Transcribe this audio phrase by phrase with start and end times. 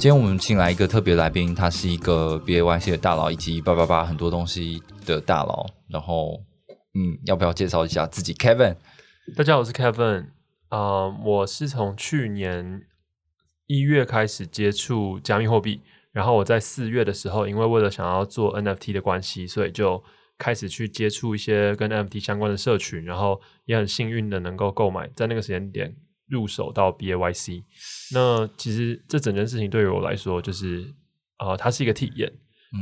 [0.00, 5.66] 今天我们请来一个特别来宾，他是一个 BAYC 的大佬，以及八八八很多东西的大佬。
[5.90, 6.42] 然后，
[6.94, 8.76] 嗯，要不要介绍一下自己？Kevin，
[9.36, 10.28] 大家好，我是 Kevin。
[10.70, 12.80] 啊，我是从去年
[13.66, 15.82] 一月开始接触加密货币，
[16.12, 20.02] 然后我在四月的时候，因为为了想要做 NFT 的关系，所以就
[20.38, 25.94] 开始去接触一些跟 NFT 相关的社群，然后也很幸运的能够购买，在那个时间点。
[26.30, 27.64] 入手到 B A Y C，
[28.12, 30.94] 那其实这整件事情对于我来说，就是
[31.36, 32.32] 啊，它是一个体验。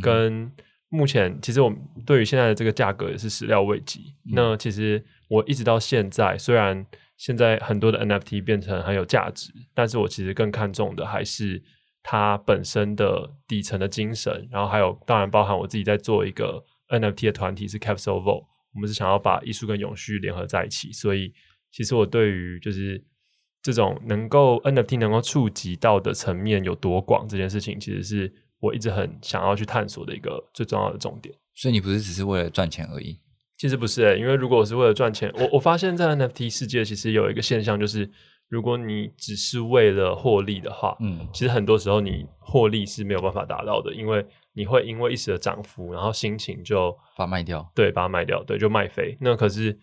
[0.03, 0.53] 跟
[0.91, 4.15] 目前，其实我们对于现在的这个价格也是始料未及。
[4.33, 11.63] 那其实我一直到现在，虽然现在很多的 N F T 变成很有价值，但是我其实更看重的还是
[12.03, 14.47] 它本身的底层的精神。
[14.51, 20.93] 然后还有，当然包含我自己在做一个 N F T 的团体是 Capsule Vault，我们是想要把艺术跟永续联合在一起。
[20.93, 21.33] 所以，
[21.73, 23.03] 其实我对于就是
[23.69, 31.35] 这种能够 NFT 能够触及到的层面有多广，这件事情其实是我一直很想要去探索的一个最重要的重点。
[31.55, 33.21] 所以你不是只是为了赚钱而已？
[33.59, 38.11] 其实不是，因为如果我是为了赚钱，我我发现在 NFT 世界其实有一个现象，就是
[38.49, 44.25] 如果你只是为了获利的话，嗯，其实很多时候你获利是没有办法达到的，因为
[44.55, 49.15] 你会因为一时的涨幅，然后心情就把它卖掉，对，把它卖掉，对，就卖飞。
[49.21, 49.79] 那可是。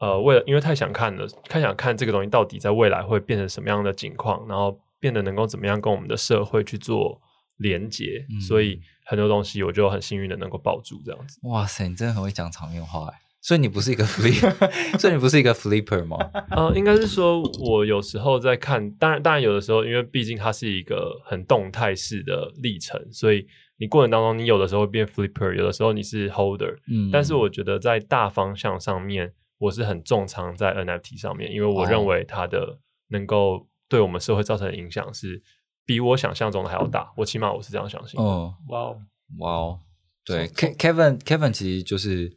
[0.00, 7.20] 呃，为了因为太想看了，太想看这个东西到底在未来会变成什么样的景况，然后变得能够怎么样跟我们的社会去做
[7.58, 11.38] 连接，所以很多东西我就很幸运的能够抱住这样子。
[11.42, 13.20] 哇塞，你真的很会讲场面话哎！
[13.42, 16.16] 所以你不是一个 flip，所以你不是一个 flipper 吗？
[16.50, 23.46] 呃，应该是说我有时候在看，当然，当然有的时候，因为毕竟它是一个很动态式的历程，所以
[23.78, 26.74] 你过程当中，你有的时候会变 flipper，有的时候你是 holder。
[26.90, 29.34] 嗯，但是我觉得在大方向上面。
[29.60, 32.78] 我是很重仓在 NFT 上面，因为我认为它的
[33.08, 35.40] 能够对我们社会造成的影响是
[35.84, 37.12] 比我想象中的还要大。
[37.16, 38.18] 我起码我是这样相信。
[38.18, 38.98] 哦，哇哦，
[39.38, 39.80] 哇哦，
[40.24, 42.34] 对，Kevin Kevin 其实就是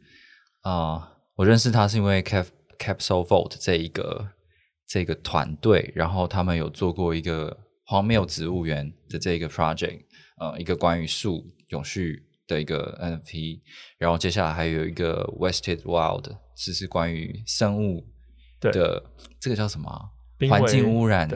[0.60, 2.46] 啊，我认识他是因为 Cap
[2.78, 4.28] Capsule Vault 这一个
[4.86, 7.56] 这个团队，然后他们有做过一个
[7.86, 10.02] 荒谬植物园的这个 project，
[10.38, 12.22] 呃，一个关于树永续。
[12.46, 13.62] 的一个 NFT，
[13.96, 18.06] 然后接下来还有一个 Wasted Wild，是是关于生物
[18.60, 19.02] 的
[19.40, 20.10] 这个叫什么
[20.48, 21.28] 环境污染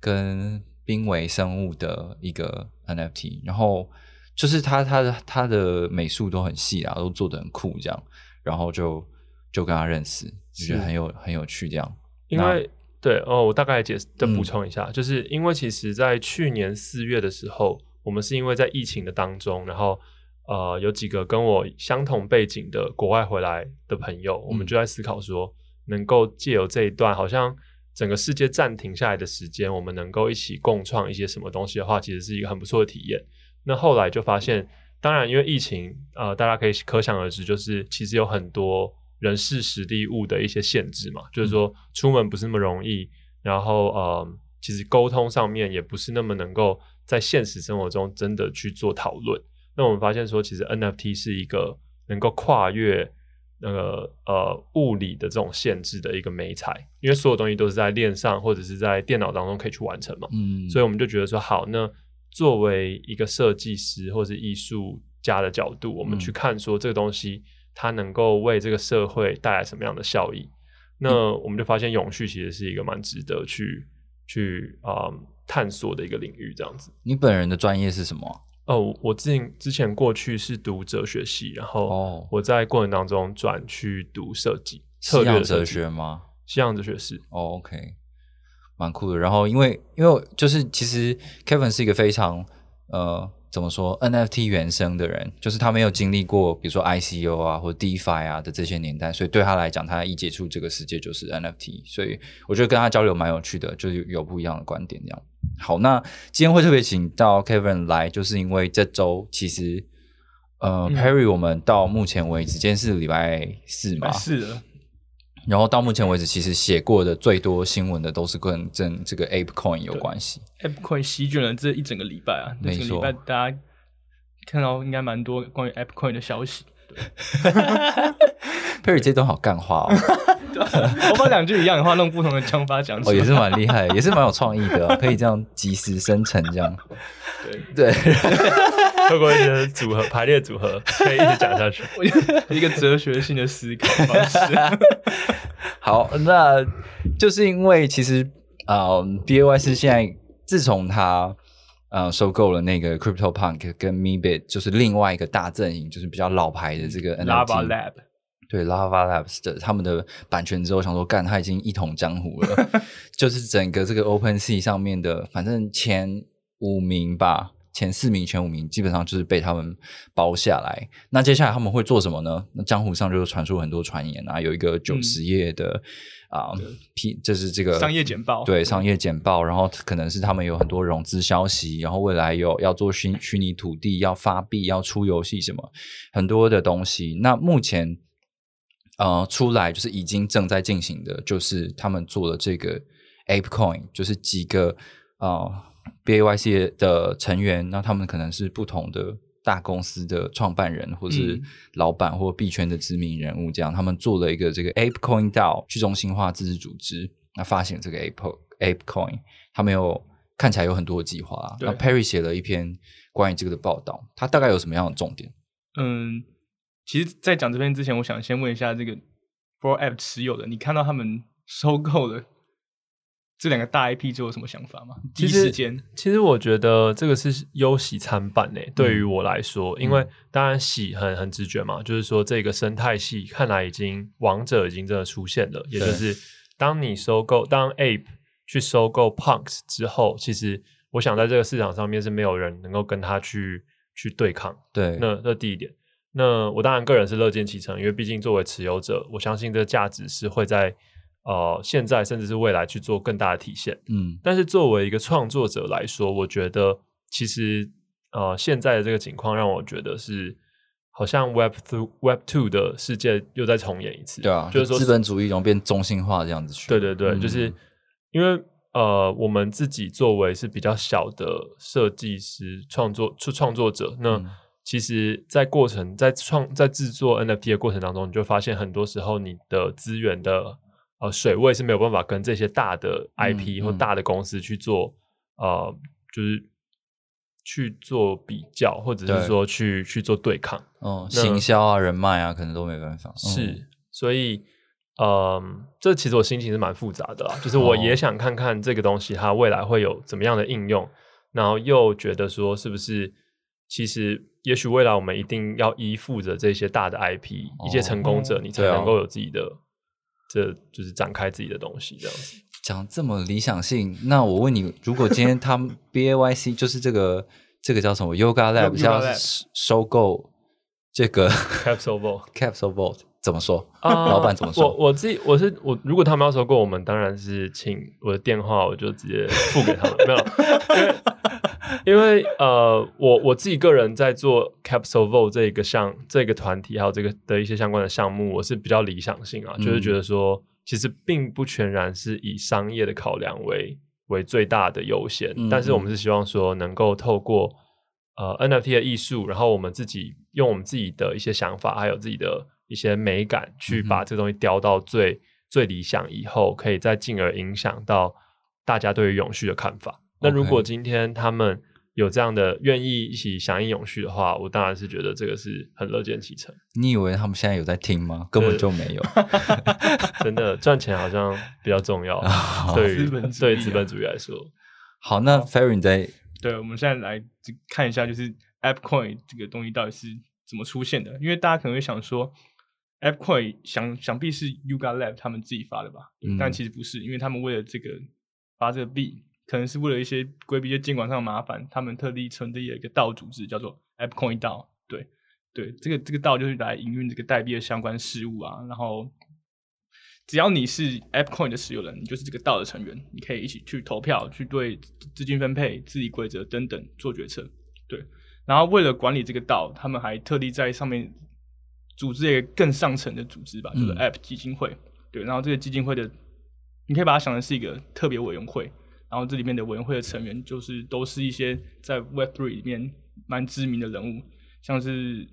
[0.00, 3.88] 跟濒危生物的一个 NFT，然后
[4.34, 8.02] 就是他他的他的美术都很细啊，都做的很酷这样，
[8.42, 9.06] 然后就
[9.52, 11.96] 就跟他认识，觉得很有很有趣这样。
[12.28, 12.68] 因为
[13.00, 20.00] 对哦，我大概解释再补充一下，就是因为其实在去年四月的时候，我们是因为在疫情的当中，然后。
[20.46, 25.52] 呃，有几个跟我相同背景的国外回来的朋友，我们就在思考说，
[25.86, 27.54] 能够借由这一段好像
[27.94, 33.18] 整个世界暂停下来的时间，我们能够一起共创一些什么东西的话，其实是一个很不错的体验。
[33.64, 34.68] 那后来就发现，
[35.00, 43.08] 当然因为疫情，呃，大家可以可想而知，就是其实有很多人事、实地、物的一些限制嘛，就是说出门不是那么容易，
[43.40, 49.42] 然后呃，其实沟通上面也不是那么能够在现实生活中真的去做讨论。
[49.76, 53.10] 那我们发现说，其实 NFT 是一个能够跨越
[53.60, 60.28] 那个呃物理的这种限制的一个美材，因为所有东西都是在链上或者是在电脑当中可以去完成嘛。
[60.32, 61.90] 嗯，所以我们就觉得说，好，那
[62.30, 67.42] 作为一个设计师或是艺术家的角度，我们去看说这个东西
[67.74, 70.48] 它能够为这个社会带来什么样的效益，
[70.98, 73.86] 那我们就发现永续其实是一个蛮值得去
[74.26, 75.10] 去啊
[75.46, 76.52] 探索的一个领域。
[76.54, 78.42] 这样子，你本人的专业是什么？
[78.66, 86.22] 哦，我之前之前过去是读哲学系，然后我在过程当中转去读设计，策略哲学吗？
[86.46, 87.94] 西洋哲学是哦，OK，
[88.76, 89.18] 蛮酷的。
[89.18, 92.44] 然后因为因为就是其实 Kevin 是一个非常
[92.88, 102.18] 呃怎么说 NFT 原生的人，就是他没有经历过比如说 ICO 啊或 DeFi 啊的这些年代，所以对他来讲，他一接触这个世界就是 NFT，所以
[102.48, 105.22] 我觉得跟他交流蛮有趣的，就是有不一样的观点这样。
[105.56, 106.02] 好，那
[106.32, 109.84] 今天会特别请到 Kevin 来，就是因为这周其实，
[110.58, 114.62] 呃，Perry 我们到目前为止，今天是礼拜四嘛，是的，
[115.46, 120.40] 然后到目前为止，其实写过的最多新闻的都是跟这这个 ApeCoin 有关系。
[120.62, 123.56] ApeCoin 席卷了这一整个礼拜啊，这个礼拜大家
[124.46, 126.64] 看到应该蛮多关于 ApeCoin 的消息。
[128.84, 129.96] Perry 这段好干话哦，
[131.12, 136.76] 我把两句一样的话弄不同的讲法讲出来，哦，也是蛮厉害，也是蛮有创意的，可以这样即时生成这样。
[137.74, 137.92] 对对，
[139.10, 141.82] 透过一些组合排列组合，可以一直讲下去，
[142.50, 144.38] 一个哲学性的思考方式。
[145.80, 146.64] 好，那
[147.18, 148.28] 就是因为其实
[148.66, 150.14] 啊，B A Y 是现在
[150.46, 151.34] 自从它。
[151.90, 157.92] 呃，收购了那个 Crypto Punk 跟 Mebit，就是另外一个大阵营，就是比较老牌的这个 Lava Lab。
[158.48, 162.68] 对 Lava Labs 的他们的版权之后，想说干，他已经一统江湖了。
[163.16, 166.24] 就是整个这个 Open Sea 上面的，反正前
[166.58, 169.76] 五名吧，前四名、前五名，基本上就是被他们
[170.14, 170.88] 包下来。
[171.10, 172.46] 那接下来他们会做什么呢？
[172.54, 175.82] 那江湖上就传出很多传言啊，有一个九十页的。
[176.30, 176.50] 啊
[176.96, 185.72] ，P 就是这个商业简报，对商业简报，然后可能是他们有很多融资消息，然后未来有要做虚虚拟土地，要发币，要出游戏什么
[186.12, 187.16] 很多的东西。
[187.22, 187.96] 那目前
[188.98, 192.80] 呃出来就是已经正在进行的，就是他们做的这个
[193.28, 194.76] ApeCoin，就是几个
[195.18, 195.46] 啊
[196.04, 199.18] BAYC 的成员，那他们可能是不同的。
[199.44, 201.38] 大公司的创办人，或是
[201.74, 209.18] 老板，或币圈的知名人物，这样他们做了一个这个 ApeCoin DAO 去中心化自治组织，那发行这个 Ape ApeCoin，
[209.52, 210.02] 他们有
[210.38, 211.56] 看起来有很多的计划啊。
[211.60, 212.78] 那 Perry 写了一篇
[213.12, 215.30] 关于这个的报道，他大概有什么样的重点？
[215.76, 216.24] 嗯，
[216.86, 218.96] 其实，在讲这篇之前，我想先问一下这个
[219.60, 222.24] For App 持有的，你看到他们收购了？
[223.44, 224.96] 这两个大 IP 就有什么想法吗？
[225.14, 228.72] 第一时间，其实我觉得这个是忧喜参半诶。
[228.74, 235.62] 对于我来说，因为当然喜很很直觉嘛，就是说这个生态系看来已经王者已经真的出现了。
[235.68, 236.16] 也就是
[236.56, 238.06] 当你收购当 Ape
[238.46, 240.62] 去收购 Punks 之后，其实
[240.92, 243.62] 我想在这个市场上面是没有人能够跟他去
[243.94, 244.56] 去对抗。
[244.72, 245.70] 对，那那第一点，
[246.12, 250.74] 那我当然个人是乐见其成，因为毕竟作为持有者，我相信这个价值是会在。
[251.24, 256.78] 呃，现在甚至是未来去做更大的体现，嗯，但是作为一个创作者来说，我觉得
[257.10, 257.70] 其实
[258.12, 260.36] 呃，现在的这个情况让我觉得是
[260.90, 267.50] 好像 Web Two Web Two 的世界又在重演一次，对啊，就是说资本主义中变中心化这样子去，对对对，就是
[268.12, 268.44] 因为
[268.74, 271.26] 呃，我们自己作为是比较小的
[271.58, 274.22] 设计师创作出创作者，那
[274.62, 280.58] 其实，在过程在创在制作 NFT 的过程当中，你就发现很多时候你的资源的。
[281.04, 284.94] 呃，水位是没有办法跟这些大的 IP 或大的公司去做，
[285.36, 285.76] 呃，
[286.14, 286.42] 就是
[287.44, 290.58] 去做比较，或者是说去去做对抗。
[290.78, 293.12] 哦，行销啊，人脉啊，可能都没办法。
[293.16, 294.42] 是，所以，
[295.02, 297.34] 嗯，这其实我心情是蛮复杂的啦。
[297.42, 300.88] 就是我也想看看这个东西它未来会有怎么样的应用，
[301.32, 303.12] 然后又觉得说，是不是
[303.68, 309.52] 其实也许未来我们一定要依附着这些大的 IP，一些成功者，你才能够有自己的。
[310.34, 313.96] 这就是展开自己的东西，这样子讲这么理想性。
[314.02, 317.24] 那我问你，如果今天他们 B A Y C 就是这个
[317.62, 319.00] 这个叫什么 Yoga Lab 要
[319.54, 320.28] 收购
[320.92, 323.64] 这个 Capsule Vault Capsule Vault 怎么说？
[323.78, 324.68] 啊老板怎么说？
[324.68, 329.96] 我我自己我是我，如果他们要收购我们，当然是请我的电话，我就直接付给他们。
[330.04, 330.18] 没有，
[330.80, 330.94] 因为。
[331.84, 343.78] 因为呃，我我自己个人在做 Capsule Vault 这个项这个团体，还有这个的一些相关的项目，我是比较理想性啊，就是觉得说，其实并不全然是以商业的考量为
[344.08, 347.50] 为最大的优先，但是我们是希望说，能够透过
[348.16, 355.18] 呃 NFT 的艺术，然后我们自己用我们自己的一些想法，还有自己的一些美感，去把这东西雕到最
[355.48, 358.14] 最理想，以后可以再进而影响到
[358.66, 360.00] 大家对于永续的看法。
[360.24, 361.62] 那如果今天他们
[361.94, 366.52] 有这样的愿意一起响应永续的话，我当然是觉得这个是很乐见其成。
[366.74, 368.26] 你以为他们现在有在听吗？
[368.32, 369.02] 根本就没有。
[370.24, 372.20] 真的赚钱好像比较重要，
[372.74, 374.34] 对于对资本主义来说。
[374.98, 376.08] 好，那 Ferry 在
[376.42, 377.22] 对，我们现在来
[377.68, 380.08] 看一下，就是 AppCoin 这个东西到底是
[380.48, 381.16] 怎么出现的？
[381.20, 382.32] 因为大家可能会想说
[383.02, 386.00] ，AppCoin 想想必是 Yuga Lab 他们自己发的吧？
[386.38, 387.90] 但其实不是，因为他们为了这个
[388.58, 389.22] 发这个币。
[389.46, 394.70] 可能是为了一些规避一些监管上的麻烦，他们特地成立了一个道组织，叫做 AppCoin 道。
[394.86, 395.06] 对，
[395.52, 398.64] 对，这个这个道就是来营运这个代币的相关事务啊。
[398.68, 399.10] 然后，
[400.26, 404.76] 只要你是 AppCoin 的持有人，你就是这个道的成员，你可以一起去投票，去对
[405.14, 407.46] 资金分配、治理规则等等做决策。
[407.86, 408.02] 对，
[408.46, 411.12] 然后为了管理这个道，他们还特地在上面
[411.96, 414.76] 组织一个更上层的组织吧，就是 App 基金会。
[415.12, 416.10] 对，然后这个基金会的，
[416.86, 418.72] 你可以把它想成是一个特别委员会，
[419.14, 422.92] 然后这里面的委员会的成员就是都是一些在 Web Three 里面
[423.28, 424.20] 蛮知名的人物，
[424.60, 425.24] 像是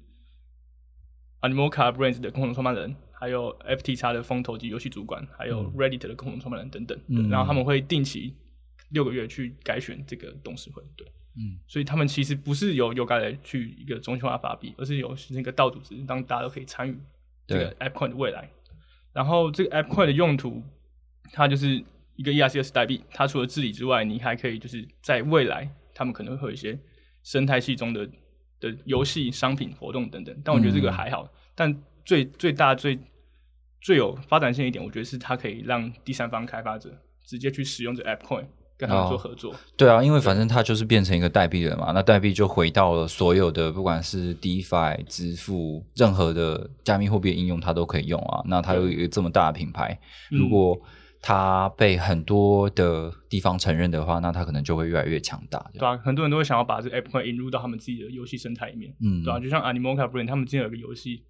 [1.41, 6.95] Animoca Brands 的共同创办人，还有 FTX 的风投及游戏主管，还有 Reddit 的共同创办人等等。
[7.07, 8.35] 对然后他们会定期
[8.89, 10.83] 六个月去改选这个董事会。
[10.95, 11.07] 对，
[11.37, 16.95] 嗯，所以他们其实不是由由该来去一个中心化发币，而是有那个道组织，让大家都可以参与
[17.47, 18.47] 这个 AppCoin 的未来。
[19.11, 20.61] 然后这个 AppCoin 的用途，
[21.31, 21.83] 它就是
[22.21, 23.03] 一个 ERC 代币。
[23.11, 26.77] 它除了治理之外，你还可以就是在未来，他们可能会有一些
[27.23, 28.07] 生态系中的
[28.59, 30.35] 的游戏、商品、活动等等。
[30.43, 31.27] 但我觉得这个还好。
[31.55, 31.75] 但
[32.05, 32.99] 最最大、最
[33.81, 38.45] 最有发展性一点，我觉得是它可以让第三方开发者直接去使用这 AppCoin。
[38.77, 48.41] 跟他们做合作，对啊，因为反正它就是变成一个代币了嘛，那代币就回到了所有的，不管是 DeFi 支付，任何的加密货币应用，它都可以用啊。
[48.47, 49.95] 那它有一个这么大的品牌，
[50.31, 50.75] 如果
[51.21, 55.63] 它被很多的地方承认的话，那它可能就会越来越强大。
[55.73, 61.23] 对啊，很多人都会想要把这 App 引入到他们自己的游戏生态里面，嗯，对啊，就像 Animoca Brain 他们之前有个游戏。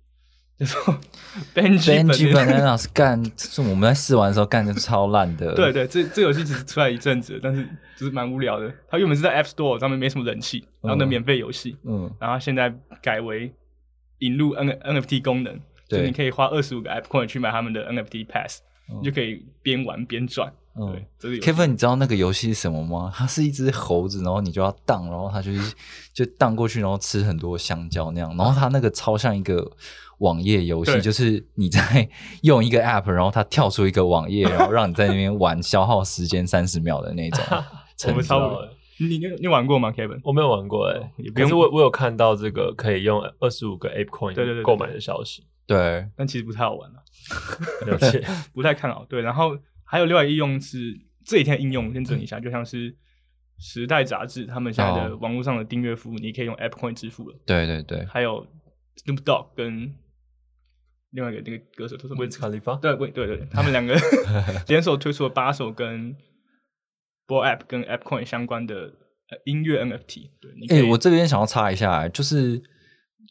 [1.55, 5.53] Benji Bananas 干，是我们在试玩的时候干的超烂的。
[5.55, 7.67] 对对，这这游戏只是出来一阵子，但是
[7.98, 8.71] 就是蛮无聊的。
[8.88, 12.71] 它原本是在 App Store 上面没什么人气，然后的免费游戏，嗯，然后现在
[13.01, 13.51] 改为
[14.19, 18.62] 引入 N NFT 功能，就你可以花二十五个 App Coin 去买他们的 NFT Pass，
[19.00, 20.51] 你就可以边玩边赚。
[20.74, 23.12] 对，这是 Kevin，你知道那个游戏是什么吗？
[23.13, 25.75] 它是一只猴子，然后你就要荡，然后它就是
[26.13, 29.71] 就荡过去，然后吃很多香蕉那样，然后它那个超像一个。
[30.21, 32.07] 网页游戏就是你在
[32.43, 37.43] 用一个 App，然后它跳出一个网页，然后让你在那边玩，消耗时间三十秒的那种。
[38.07, 38.55] 我们超
[39.00, 40.19] 你你你玩过吗，Kevin？
[40.24, 45.43] 我没有玩过哎，可是我我有看到这个可以用二十五个 App Coin 对对对购买的消息。
[45.65, 46.98] 对，但其实不太好玩了，
[47.88, 48.24] 了解，
[48.54, 49.06] 不太看好。
[49.06, 50.78] 对，然后还有另外应用是
[51.25, 52.96] 这几天应用，先整一下，就像是
[53.60, 57.36] 时代杂志他们现在的网络上的订阅服务，你可以用 App Coin 支付了。
[57.46, 58.46] 对对对，还有
[59.06, 59.94] Snoop Dogg 跟
[61.12, 63.96] 另外一个那个歌手，他说 Wiz Khalifa，对，对对对，他们两个
[64.68, 66.16] 联手推出了八首跟
[67.28, 68.94] Bo App 跟 App Coin 相关的
[69.46, 70.30] 音乐 NFT。
[70.40, 72.62] 对，哎，我这边想要插一下，就是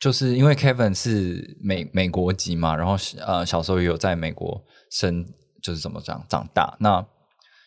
[0.01, 5.25] 就是因为 Kevin 是美美国籍嘛，然后呃小时候也有在美国生，
[5.63, 7.07] 就是怎么讲长大那。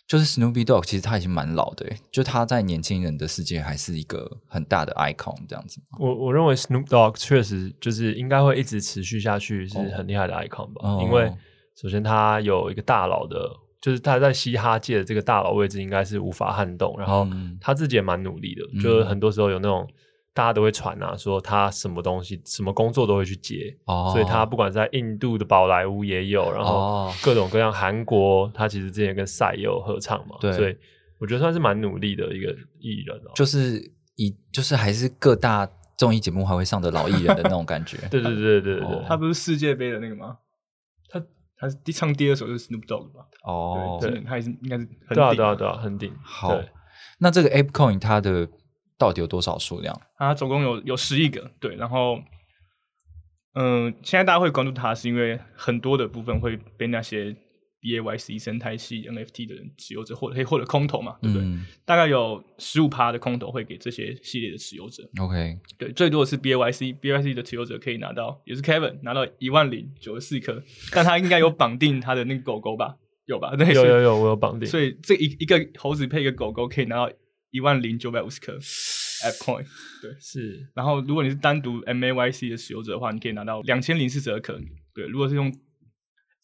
[0.05, 5.79] 就是 Snoopy Dog，其实他已经蛮老的，就他在年轻人的世界还是一个很大的 icon 这样子。
[5.97, 11.01] 我我认为 Snoop Dog 确实就是应该会一直持续下去，是很厉害的 icon 吧。
[11.01, 11.33] 因为
[11.81, 13.49] 首先他有一个大佬的，
[13.81, 16.93] 就是他在嘻哈界的这个大佬位置应该是无法撼动。
[16.99, 17.25] 然后
[17.61, 19.87] 他自己也蛮努力的，就是很多时候有那种。
[20.35, 23.77] 大家都会传啊，说他什么东西、什么工作都会去接，
[24.11, 30.75] 所以他不管在印度的宝莱坞也有，然后各种各样韩国，他其实之前跟赛也有合唱嘛，所以
[31.19, 33.31] 我觉得算是蛮努力的一个艺人哦。
[33.35, 33.79] 就是
[34.15, 37.97] 以就是还是各大综艺节目还会上的老艺人的那种感觉。
[38.09, 40.37] 对对对对对对，他不是世界杯的那个吗？
[41.09, 41.21] 他
[41.55, 43.27] 他是第唱第二首就是 Snoop Dogg 吧？
[43.45, 46.11] 哦，对，他也是应该是对啊对啊对啊，很顶。
[46.23, 46.59] 好，
[47.19, 48.49] 那这个 Ape Coin 它的。
[48.97, 49.99] 到底有多少数量？
[50.17, 51.75] 它总共有有十亿个，对。
[51.75, 52.21] 然后，
[53.55, 57.35] 嗯，现在大家会关注它，是因为很多的部分会被那些
[57.81, 61.45] B A Y C 生态系 N F T 的人持有者或者可以获得空投嘛，对不对？
[61.85, 65.03] 大概有十五趴的空投会给这些系列的持有者。
[65.19, 72.95] OK，对，最多的是 B A Y C，B A Y C 的持有者可以拿到，也是 Kevin 拿到一万零九十四颗，但他应该有绑定他的那个狗狗吧？
[73.25, 73.55] 有吧？
[73.55, 74.67] 对，有有有，我有绑定。
[74.67, 77.11] 所以这一一个猴子配一个狗狗，可以拿到。
[77.53, 78.57] 一万零九百五十颗
[79.23, 79.63] App Coin，
[80.01, 80.67] 对，是。
[80.73, 84.59] 然后如果你是单独 M A Y C 的使用者的话，你可以拿到两千零四十二颗。
[84.93, 85.53] 对，如果是用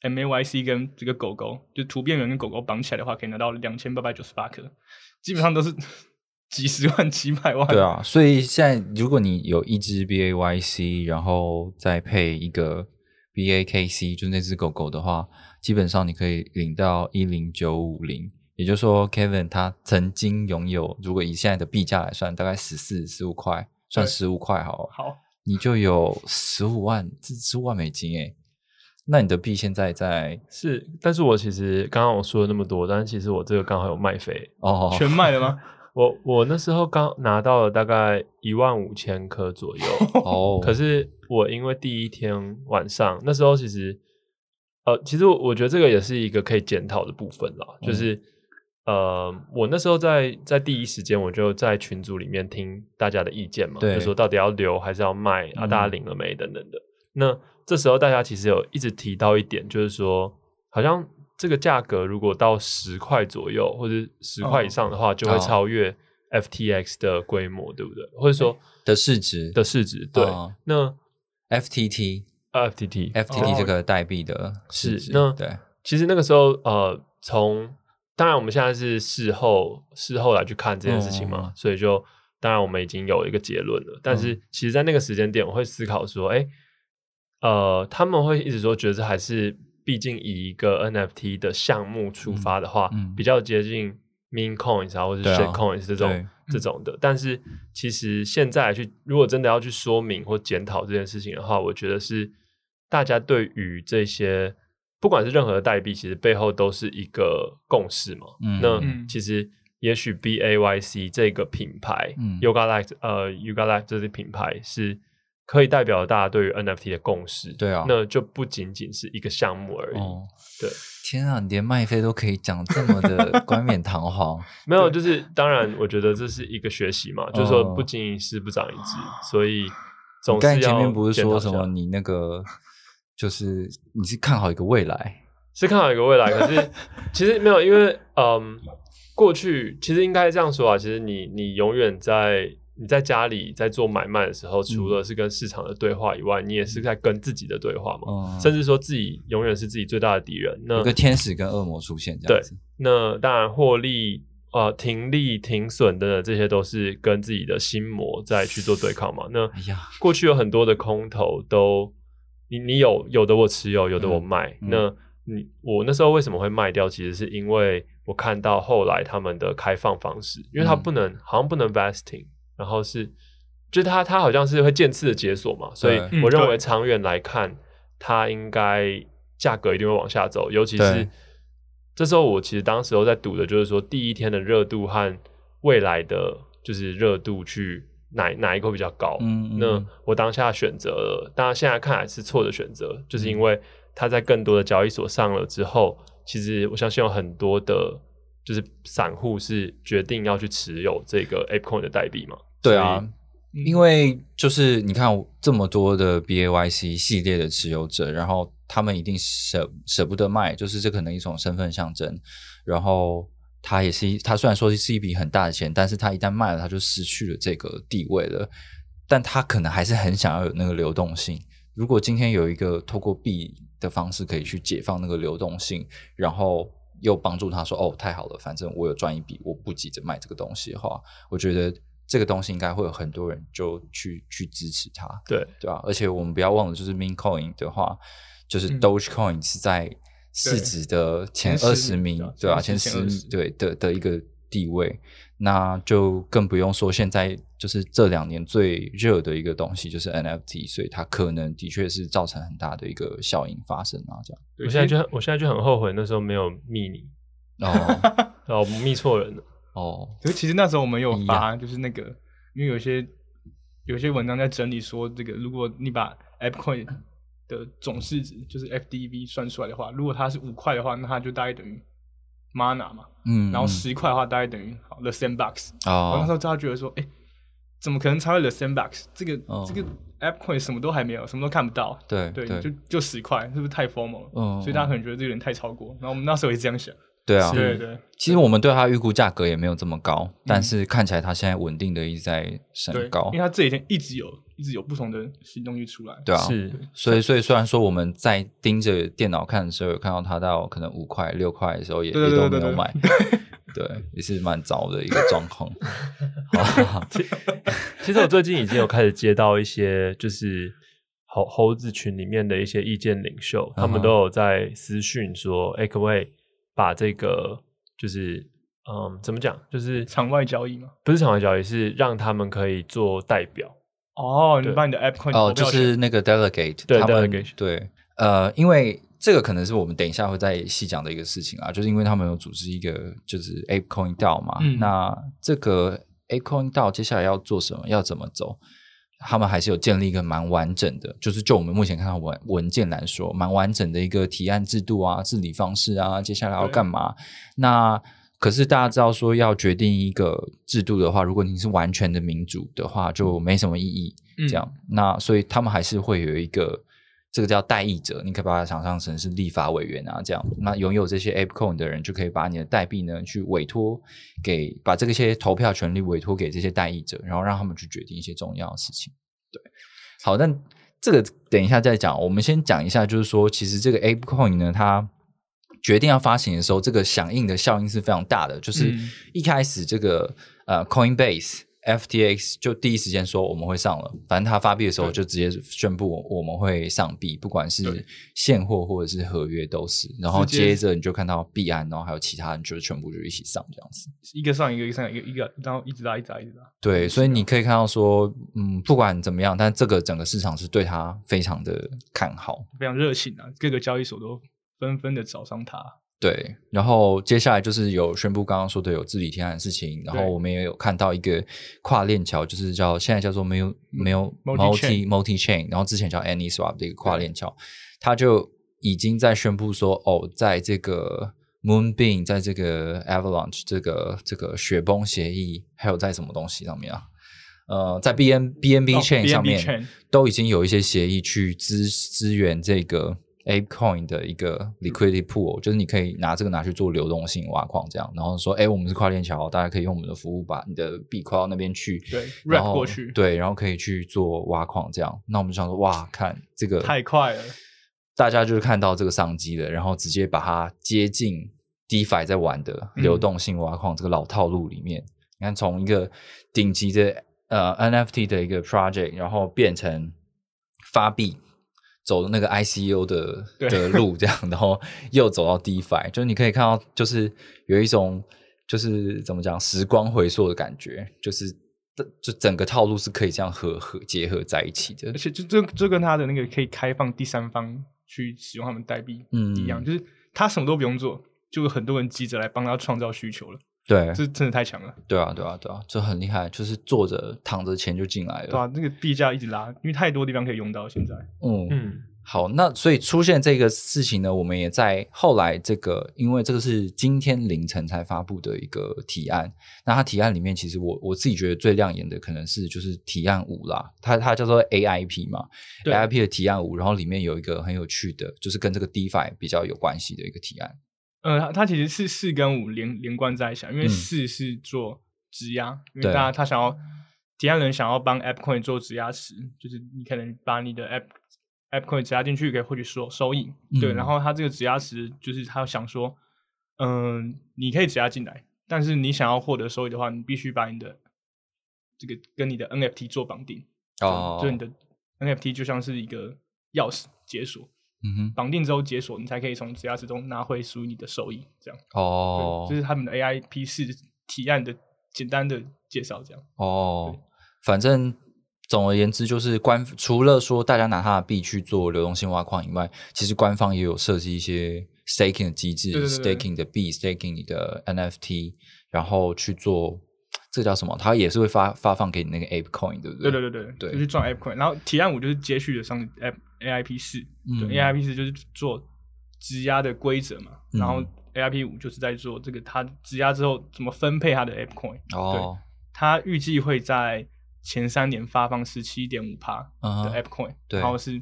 [0.02, 4.72] M A Y C 跟这个狗狗，就图片员跟狗狗绑起来的话，可以拿到两千八百九十八颗。
[5.24, 5.74] 基本上都是
[6.52, 7.68] 几十万、几百万。
[7.68, 12.88] 对啊，所以现在如果你有一只 B A Y C，然后再配一个
[13.34, 15.28] B A K C，就那只狗狗的话，
[15.60, 18.32] 基本上你可以领到一零九五零。
[18.60, 24.90] 也就是说，Kevin 他曾经拥有，如果以现在的币价来算，大概十四、十五块，算十五块好。
[24.92, 28.36] 好，你就有十五万，这十五万美金诶。
[29.06, 30.86] 那你的币现在在是？
[31.00, 35.58] 但是我其实刚刚我说了那么多，但是其实我这个刚好有卖飞哦，全卖了吗？
[35.96, 39.86] 我我那时候刚拿到了大概一万五千颗左右
[40.26, 40.60] 哦。
[40.62, 43.98] 可是我因为第一天晚上那时候其实，
[44.84, 48.22] 呃，其实我觉得这个也是一个可以检讨的部分啦，就是。
[48.86, 55.68] 呃，我那时候在在第一时间，我就在群组里面听大家的意见嘛，就说到底要留还是要卖啊？
[55.68, 56.82] 大家领了没等等的。
[57.14, 60.34] 那这时候大家其实有一直提到一点，就是说，
[60.70, 61.08] 好像
[61.38, 65.96] 这个价格如果到十块左右或者十块以上的话，就会哦超越
[66.32, 68.04] FTX 的规模，对不对？
[68.18, 70.24] 或者说的市值的市值，对。
[70.24, 70.96] 哦那
[71.50, 77.70] FTT FTT FTT 哦这个代币的市值，是那对，其实那个时候，呃，从
[78.20, 81.52] 当然我们现在是事后事后来去看这件事情嘛，嗯。
[81.56, 82.04] 所以就
[82.42, 83.98] 当然我们已经有一个结论了。
[84.04, 86.46] 但是其实，在那个时间点，我会思考说，哎，
[87.40, 93.98] 呃，他们会一直说觉得这还是，毕竟以一个 NFT 的项目出发的话，比较接近
[94.34, 96.26] meme coins 啊，或者是 shit coins 这种、对。
[96.52, 96.98] 这种的。
[97.00, 102.30] 但是其实现在去，如果真的要去说明或检讨这件事情的话，我觉得是
[102.90, 104.54] 大家对于这些
[105.00, 108.28] 不管是任何的代币，其实背后都是一个共识嘛。
[108.42, 114.98] 嗯那嗯其实也许 B A Y C 这个品牌、嗯 Yoga Life 呃 Yoga Life 这些品牌是
[115.46, 117.54] 可以代表大家对于 NFT 的共识。
[117.54, 119.98] 对啊那就不仅仅是一个项目而已。
[119.98, 120.24] 哦，
[120.60, 120.70] 对，
[121.10, 124.38] 天啊，你连麦飞都可以讲这么的 冠冕堂皇，
[124.68, 128.98] 没有，就是当然，我觉得这是一个学习嘛，就是说哦不经一事不长一智，
[129.32, 129.70] 所以你
[130.22, 132.44] 总是要刚才前面不是说什么你那个
[133.20, 135.24] 就是你是看好一个未来，
[135.54, 136.70] 是看好一个未来，可是
[137.12, 138.58] 其实没有，因为嗯，
[139.14, 150.58] 过去其实应该这样说啊，其实你你永远在你在家里在做买卖的时候，除了是跟市场的对话以外，你也是在跟自己的对话嘛，嗯，甚至说自己永远是自己最大的敌人。
[150.66, 154.24] 那有个天使跟恶魔出现这样子，那当然获利。
[154.52, 159.28] 呃，停利、停损等等，这些都是跟自己的心魔在去做对抗嘛。
[159.30, 161.94] 那哎呀，过去有很多的空头都，
[162.50, 164.58] 你你有有的我持有，有的我嗯卖。
[164.62, 166.90] 嗯那你我那时候为什么会卖掉？
[166.90, 172.26] 其实是因为我看到后来他们的开放方式，因为它嗯不能、好像不能 vesting，
[172.58, 173.06] 然后是
[173.72, 177.56] 就是它它好像是会渐次的解锁嘛，所以我认为长远来看，
[178.00, 179.06] 它应该
[179.38, 181.08] 价格一定会往下走，尤其是
[181.94, 185.18] 这时候我其实当时候在赌的就是说第一天的热度和
[185.62, 189.18] 未来的就是热度去哪哪一个会比较高。
[189.22, 193.60] 嗯，嗯那我当下选择了，当然现在看来是错的选择，就是因为
[193.94, 198.00] 它在更多的交易所上了之后，其实我相信有很多的，
[198.44, 202.38] 就是散户是决定要去持有这个 ApeCoin 的代币嘛。
[202.62, 203.08] 对啊
[203.52, 205.10] 因为就是你看
[205.42, 212.16] 这么多的 BAYC 系列的持有者，然后他们一定舍舍不得卖，就是这可能一种身份象征。
[212.64, 213.28] 然后
[213.62, 218.50] 他也是一，他虽然说是一笔很大的钱，但是它一旦卖了，它就失去了这个地位了。
[219.08, 221.42] 但它可能还是很想要有那个流动性。
[221.74, 226.70] 如果今天有一个透过币的方式可以去解放那个流动性，然后
[227.02, 231.74] 又帮助他说：“哦，太好了，反正我有赚一笔，我不急着卖这个东西的话，我觉得
[232.06, 237.98] 这个东西应该会有很多人就去去支持它，对对吧、而且我们不要忘了，就是 Min Coin 的话，
[238.48, 239.90] 就是嗯 Dogecoin 是在
[240.34, 245.00] 市值的前二十名名，对吧、前前十前十20对的的一个地位，
[245.38, 257.08] 那就更不用说现在就是这两年最热的一个东西就是 NFT，所以它可能的确是造成很大的一个效应发生啊，这样我现在就我现在就很后悔那时候没有密你，
[257.66, 259.44] 哦哦，密错人了。
[259.74, 262.04] 哦，可是其实那时候我们有发，就是那个，
[262.56, 263.08] 因为有些
[263.86, 266.86] 有些文章在整理说，这个如果你把 AppCoin
[267.50, 271.84] 的总市值就是 FDV 算出来的话，如果它是五块的话，那它就大概等于
[272.54, 275.72] Mana 嘛，嗯，然后嗯十块的话大概等于好 The Sandbox。
[275.86, 277.06] 我那时哦，候大家觉得说，哎、
[277.82, 279.06] 怎么可能超越 The Sandbox？
[279.14, 279.88] 这个、哦这个
[280.20, 281.98] AppCoin 什么都还没有，什么都看不到。
[282.08, 284.32] 对对，对就就十块，是不是太 formal 了？
[284.36, 285.90] 嗯所以大家可能觉得这有点太超过。
[286.00, 286.94] 然后我们那时候也这样想。
[287.30, 290.34] 对啊，对对，其实我们对它预估价格也没有这么高，嗯。
[290.48, 293.30] 但是看起来它现在稳定的一直在升高。
[293.34, 296.16] 因为，它这几天一直有一直有不同的新东西出来。
[296.26, 296.72] 对啊，是。
[296.94, 302.92] 所以所以虽然说我们在盯着电脑看的时候，有看到它到可能五块六块的时候也，也都没有买，
[303.76, 305.70] 对，也是蛮糟的一个状况。
[306.88, 307.06] 好。
[308.02, 310.74] 其实我最近已经有开始接到一些就是
[311.26, 316.26] 猴猴子群里面的一些意见领袖，他们都有在私讯说，哎、可不可以
[316.80, 317.62] 把这个
[317.98, 318.50] 就是
[318.90, 320.88] 嗯怎么讲，就是场外交易吗？
[321.04, 323.70] 不是场外交易，是让他们可以做代表。
[324.16, 338.58] 哦，你对把你的 AppCoin 哦，就是那个 delegate，对他们 delegate 对，呃，因为这个可能是我们等一下会再细讲的一个事情啊，就是因为他们有组织一个就是 ApeCoin DAO 嘛，嗯那这个 ApeCoin DAO 接下来要做什么，要怎么走？
[339.20, 347.14] 他们还是有建立一个蛮完整的，就是就我们目前看到文文件来说，蛮完整的一个提案制度啊、治理方式啊，接下来要干嘛？
[347.56, 348.02] 那
[348.38, 354.16] 可是大家知道说，要决定一个制度的话，如果你是完全的民主的话，就没什么意义。
[354.38, 356.82] 嗯这样，那所以他们还是会有一个
[357.32, 360.44] 这个叫代议者，你可以把它想象成是立法委员啊，这样。
[360.58, 364.02] 那拥有这些 ApeCoin 的人，就可以把你的代币呢，去委托
[364.44, 369.14] 给把这些投票权利委托给这些代议者，然后让他们去决定一些重要的事情。
[369.52, 369.62] 对，
[370.24, 370.60] 好，但
[371.00, 372.20] 这个等一下再讲。
[372.20, 375.08] 我们先讲一下，就是说，其实这个 ApeCoin 呢，它
[375.84, 378.60] 决定要发行的时候，这个响应的效应是非常大的。
[378.60, 378.94] 就是
[379.34, 381.69] 一开始这个呃 Coinbase。
[381.86, 390.14] FTX 就第一时间说我们会上了，反正他发币的时候就直接宣布我们会上币，不管是现货或者是合约都是。
[390.20, 396.70] 然后接着你就看到币安，然后还有其他人就全部就一起上这样子，一个上一个，一个上一个，一个然后一直拉，一直拉，一直拉。
[396.82, 404.42] 对，所以你可以看到说，嗯，不管怎么样，但这个整个市场是对他非常的看好，非常热情啊，各个交易所都
[404.80, 405.82] 纷纷的找上他。
[406.20, 411.42] 对，然后接下来就是有宣布刚刚说的有治理提案的事情，然后我们也有看到一个
[411.82, 417.56] 跨链桥，就是叫现在叫做没有没有 multi multi chain，然后之前叫 AnySwap 的一个跨链桥，
[418.02, 418.52] 他就
[418.82, 427.04] 已经在宣布说，哦，在这个 Moonbeam，在这个 Avalanche 这个这个雪崩协议，还有在什么东西上面啊？
[427.70, 433.16] 呃，在 BN BNB chain 上面都已经有一些协议去支支援这个。
[433.50, 445.20] ApeCoin 的一个 liquidity pool，就是你可以拿这个拿去做流动性挖矿，这样，然后说，哎，我们是跨链桥，大家可以用我们的服务把你的币跨到那边去，对，然后过去，对，然后可以去做挖矿，这样。
[445.26, 447.42] 那我们想说，哇，看这个太快了，
[448.16, 451.50] 大家就是看到这个商机了，然后直接把它接近
[451.88, 455.04] DeFi 在玩的流动性挖矿这个老套路里面。
[455.40, 456.12] 你看，从一个
[456.54, 460.14] 顶级的呃 NFT 的一个 project，然后变成
[460.94, 461.38] 发币。
[462.10, 467.32] 走那个 ICU 的的路，这样，然后又走到 DeFi，就是你可以看到，就是
[467.68, 468.24] 有一种，
[468.68, 471.46] 就是怎么讲，时光回溯的感觉，就是
[472.20, 479.24] 就整个套路是可以这样合合结合在一起的，而且就这这跟他的那个可以开放第三方去使用他们代币
[479.56, 483.60] 一样，就是他什么都不用做，就有很多人急着来帮他创造需求了。
[483.90, 484.96] 对，这真的太强了。
[485.08, 488.48] 对啊，对啊，对啊，这很厉害，就是坐着躺着钱就进来了。
[488.48, 490.88] 对啊，那个币价一直拉，因为太多地方可以用到。
[490.88, 499.52] 现在，嗯嗯，好，那所以出现这个事情呢，我们也在后来这个，因为这个是今天凌晨才发布的一个提案。
[499.86, 505.48] 那它提案里面，其实我我自己觉得最亮眼的可能是就是提案五啦，它它叫做 AIP 嘛
[505.84, 510.76] ，AIP 的提案五，然后里面有一个很有趣的，就是跟这个 DeFi 比较有关系的一个提案。
[511.22, 516.78] 呃，它其实是四跟五连连贯在一起，因为四是做质押，因为大家他想要
[517.38, 521.06] 提案人想要帮 AppCoin 做质押池，就是你可能把你的 App
[521.72, 523.54] AppCoin 质押进去，可以获取收收益。
[523.82, 526.18] 对，然后他这个质押池就是他想说，
[526.78, 530.98] 嗯，你可以质押进来，但是你想要获得收益的话，你必须把你的
[531.98, 533.66] 这个跟你的 NFT 做绑定。
[534.02, 534.70] 哦，就你的
[535.20, 536.38] NFT 就像是一个
[536.74, 537.70] 钥匙解锁。
[538.02, 541.46] 嗯哼，绑定之后解锁，你才可以从质押之中拿回属于你的收益。
[541.60, 543.84] 这样哦，这是他们的 AIP 四
[544.26, 544.74] 提案的
[545.14, 546.24] 简单的介绍。
[546.24, 547.14] 这样哦，
[547.64, 548.16] 反正
[548.70, 558.54] 总而言之，就是官除了说大家拿他的币去做流动性挖矿以外，其实官方也有设计一些 staking 的机制，staking 的币，staking 你的 NFT，
[558.92, 560.00] 然后去做
[560.54, 560.96] 这叫什么？
[560.98, 563.30] 它也是会发发放给你那个 Ape Coin，对不对？
[563.30, 564.56] 对对对对对，就是赚 Ape Coin。
[564.56, 566.36] 然后提案五就是接续的上 App。
[566.60, 567.20] AIP 四，
[567.60, 568.82] 对，AIP 四就是做
[569.40, 575.00] 质押的规则嘛，然后 AIP 五就是在做这个，它质押之后怎么分配它的 App Coin。
[575.16, 575.58] 哦，
[575.94, 577.28] 它预计会在
[577.62, 581.22] 前三年发放十七点五帕的 App Coin，然后是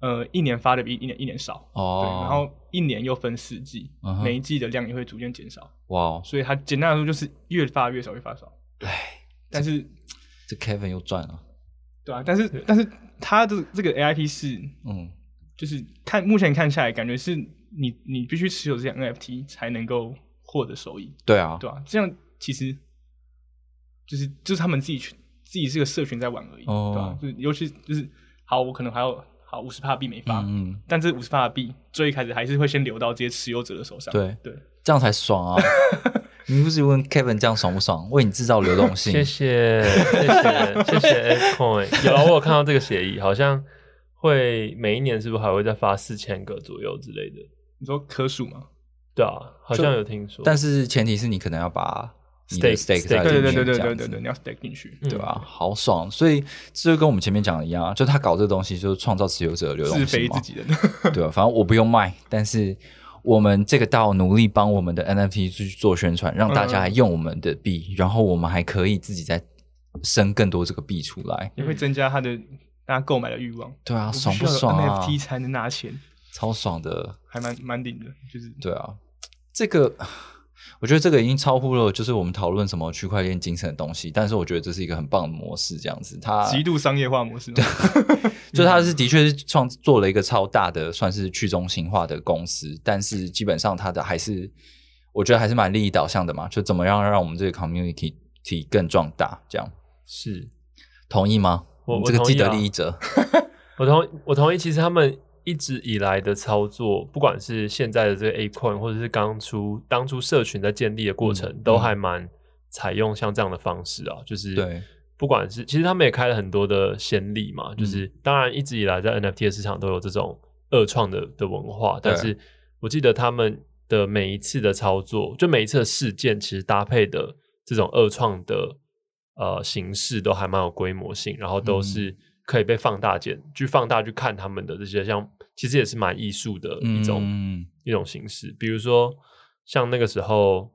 [0.00, 3.90] 呃一年发的比一年一年少，哦，对，然后一年又分四季，
[4.22, 5.70] 每一季的量也会逐渐减少。
[5.88, 8.52] 哇，所以它简单来说就是越发越少，越发少。
[8.80, 9.84] 唉，但是
[10.46, 11.40] 这 Kevin 又赚了。
[12.04, 12.86] 对啊，但是但是
[13.20, 15.10] 它的这个 AIP 是，嗯，
[15.56, 21.12] 就是看目前看下来，感觉是你你必须持有这些 NFT 才能够获得收益。
[21.24, 22.76] 对啊，对啊，这样其实
[24.06, 25.14] 就是就是他们自己去
[25.44, 27.18] 自己是个社群在玩而已，对吧？
[27.20, 28.08] 就尤其就是
[28.44, 34.12] 好，我可能还有好五十帕币没发，嗯，但这五十帕的币最一开始还是会先流到这些持有者的手上。
[34.12, 35.62] 对对，这样才爽啊！
[36.46, 38.08] 你不是问 Kevin 这样爽不爽？
[38.10, 39.12] 为你制造流动性。
[39.14, 40.20] 谢谢谢
[40.84, 41.86] 谢谢谢 Coin。
[42.04, 43.64] 有啊，我有看到这个协议，好像
[44.14, 47.36] 会每一年是不是还会再发四千个左右之类的？
[47.78, 48.64] 你说可数吗？
[49.14, 50.44] 对啊，好像有听说。
[50.44, 52.12] 但是前提是你可能要把
[52.50, 55.40] stake stake 对对对对对对对，你要 stake 进去，对吧？
[55.44, 56.10] 好爽！
[56.10, 61.30] 所以这就跟我们前面讲的一样，就他搞这个东西，就是创造持有者的流动性自肥自己的，对吧？
[61.30, 62.76] 反正我不用卖，但是。
[63.24, 69.42] 我们这个道努力帮我们的 NFT 去做宣传，让大家用我们的币，然后我们还可以自己再
[70.02, 72.36] 生更多这个币出来，也会增加他的
[72.84, 73.72] 大家购买的欲望。
[73.82, 75.98] 对啊，爽不爽啊？NFT 才能拿钱，
[76.32, 78.50] 超爽的，还蛮蛮顶的，就是。
[78.60, 78.94] 对啊，
[79.52, 79.96] 这个
[80.80, 84.10] 我觉得这个已经超乎了，就是我们讨论什么区块链精神的东西。
[84.10, 87.56] 但是我觉得这是一个很棒的模式，这样子，它极度商业化模式嘛。
[88.52, 94.50] 就它是的确是创做了一个超大的算是去中心化的公司，但是基本上它的还是
[95.12, 99.70] 我觉得还是蛮利益导向的嘛，就怎么样让我们这个 community 体更壮大，这样
[100.06, 100.48] 是
[101.08, 101.64] 同意吗？
[101.86, 102.98] 我们这个既得利益者，
[103.78, 112.28] 我同我同意，其实他们一直以来的操作，不管是现在的这个 A coin，或者是刚出当初社群在建立的过程，嗯都还蛮
[112.70, 114.82] 采用像这样的方式啊，就是对，
[115.16, 122.36] 不管是其实他们也开了很多的先例嘛，就是当然一直以来在 NFT 的市场都有这种二创的的文化，但是
[122.80, 128.76] 我记得他们的每一次的操作，就每一次的事件，其实搭配的这种二创的
[129.36, 137.66] 呃形式都还蛮有规模性，然后都是可以被放大检去放大去看他们的这些像，其实也是蛮艺术的一种、嗯。
[137.84, 139.14] 一种形式，比如说
[139.64, 140.70] 像那个时候。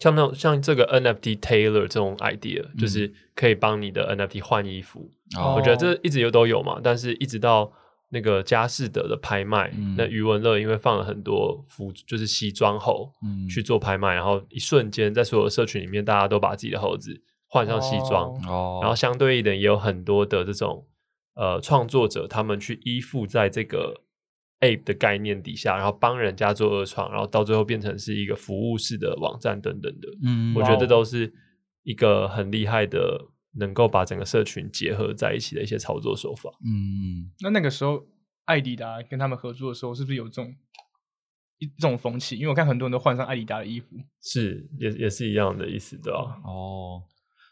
[0.00, 5.56] 像那种像这个 NFT Tailor 这种 idea，、就是可以帮你的 NFT 换衣服，哦。
[5.56, 7.72] 我觉得这一直有都有嘛，但是一直到
[8.10, 13.48] 那个佳士得的拍卖，嗯那余文乐因为放了很多服，就是西装猴、嗯。
[13.48, 18.38] 去做拍卖，然后一瞬间在所有的社群里面，大家都把自己的猴子换上西装，
[18.80, 20.86] 然后相对应的也有很多的这种
[21.34, 24.02] 呃创作者，他们去依附在这个
[24.60, 31.32] ape 的概念底下，然后帮人家做二创，然后到最后变成是一个服务式的网站等等的，嗯我觉得都是
[31.84, 36.50] 一个很厉害的，能够把整个社群结合在一起的一些操作手法。
[36.62, 37.32] 嗯。
[37.40, 38.04] 那那个时候，
[38.44, 40.54] 艾迪达跟他们合作的时候，是不是有这种
[41.58, 42.36] 一这种风气？
[42.36, 47.02] 因为我看很多人都换上艾迪达的衣服，是，也也是一样的意思，对吧、哦，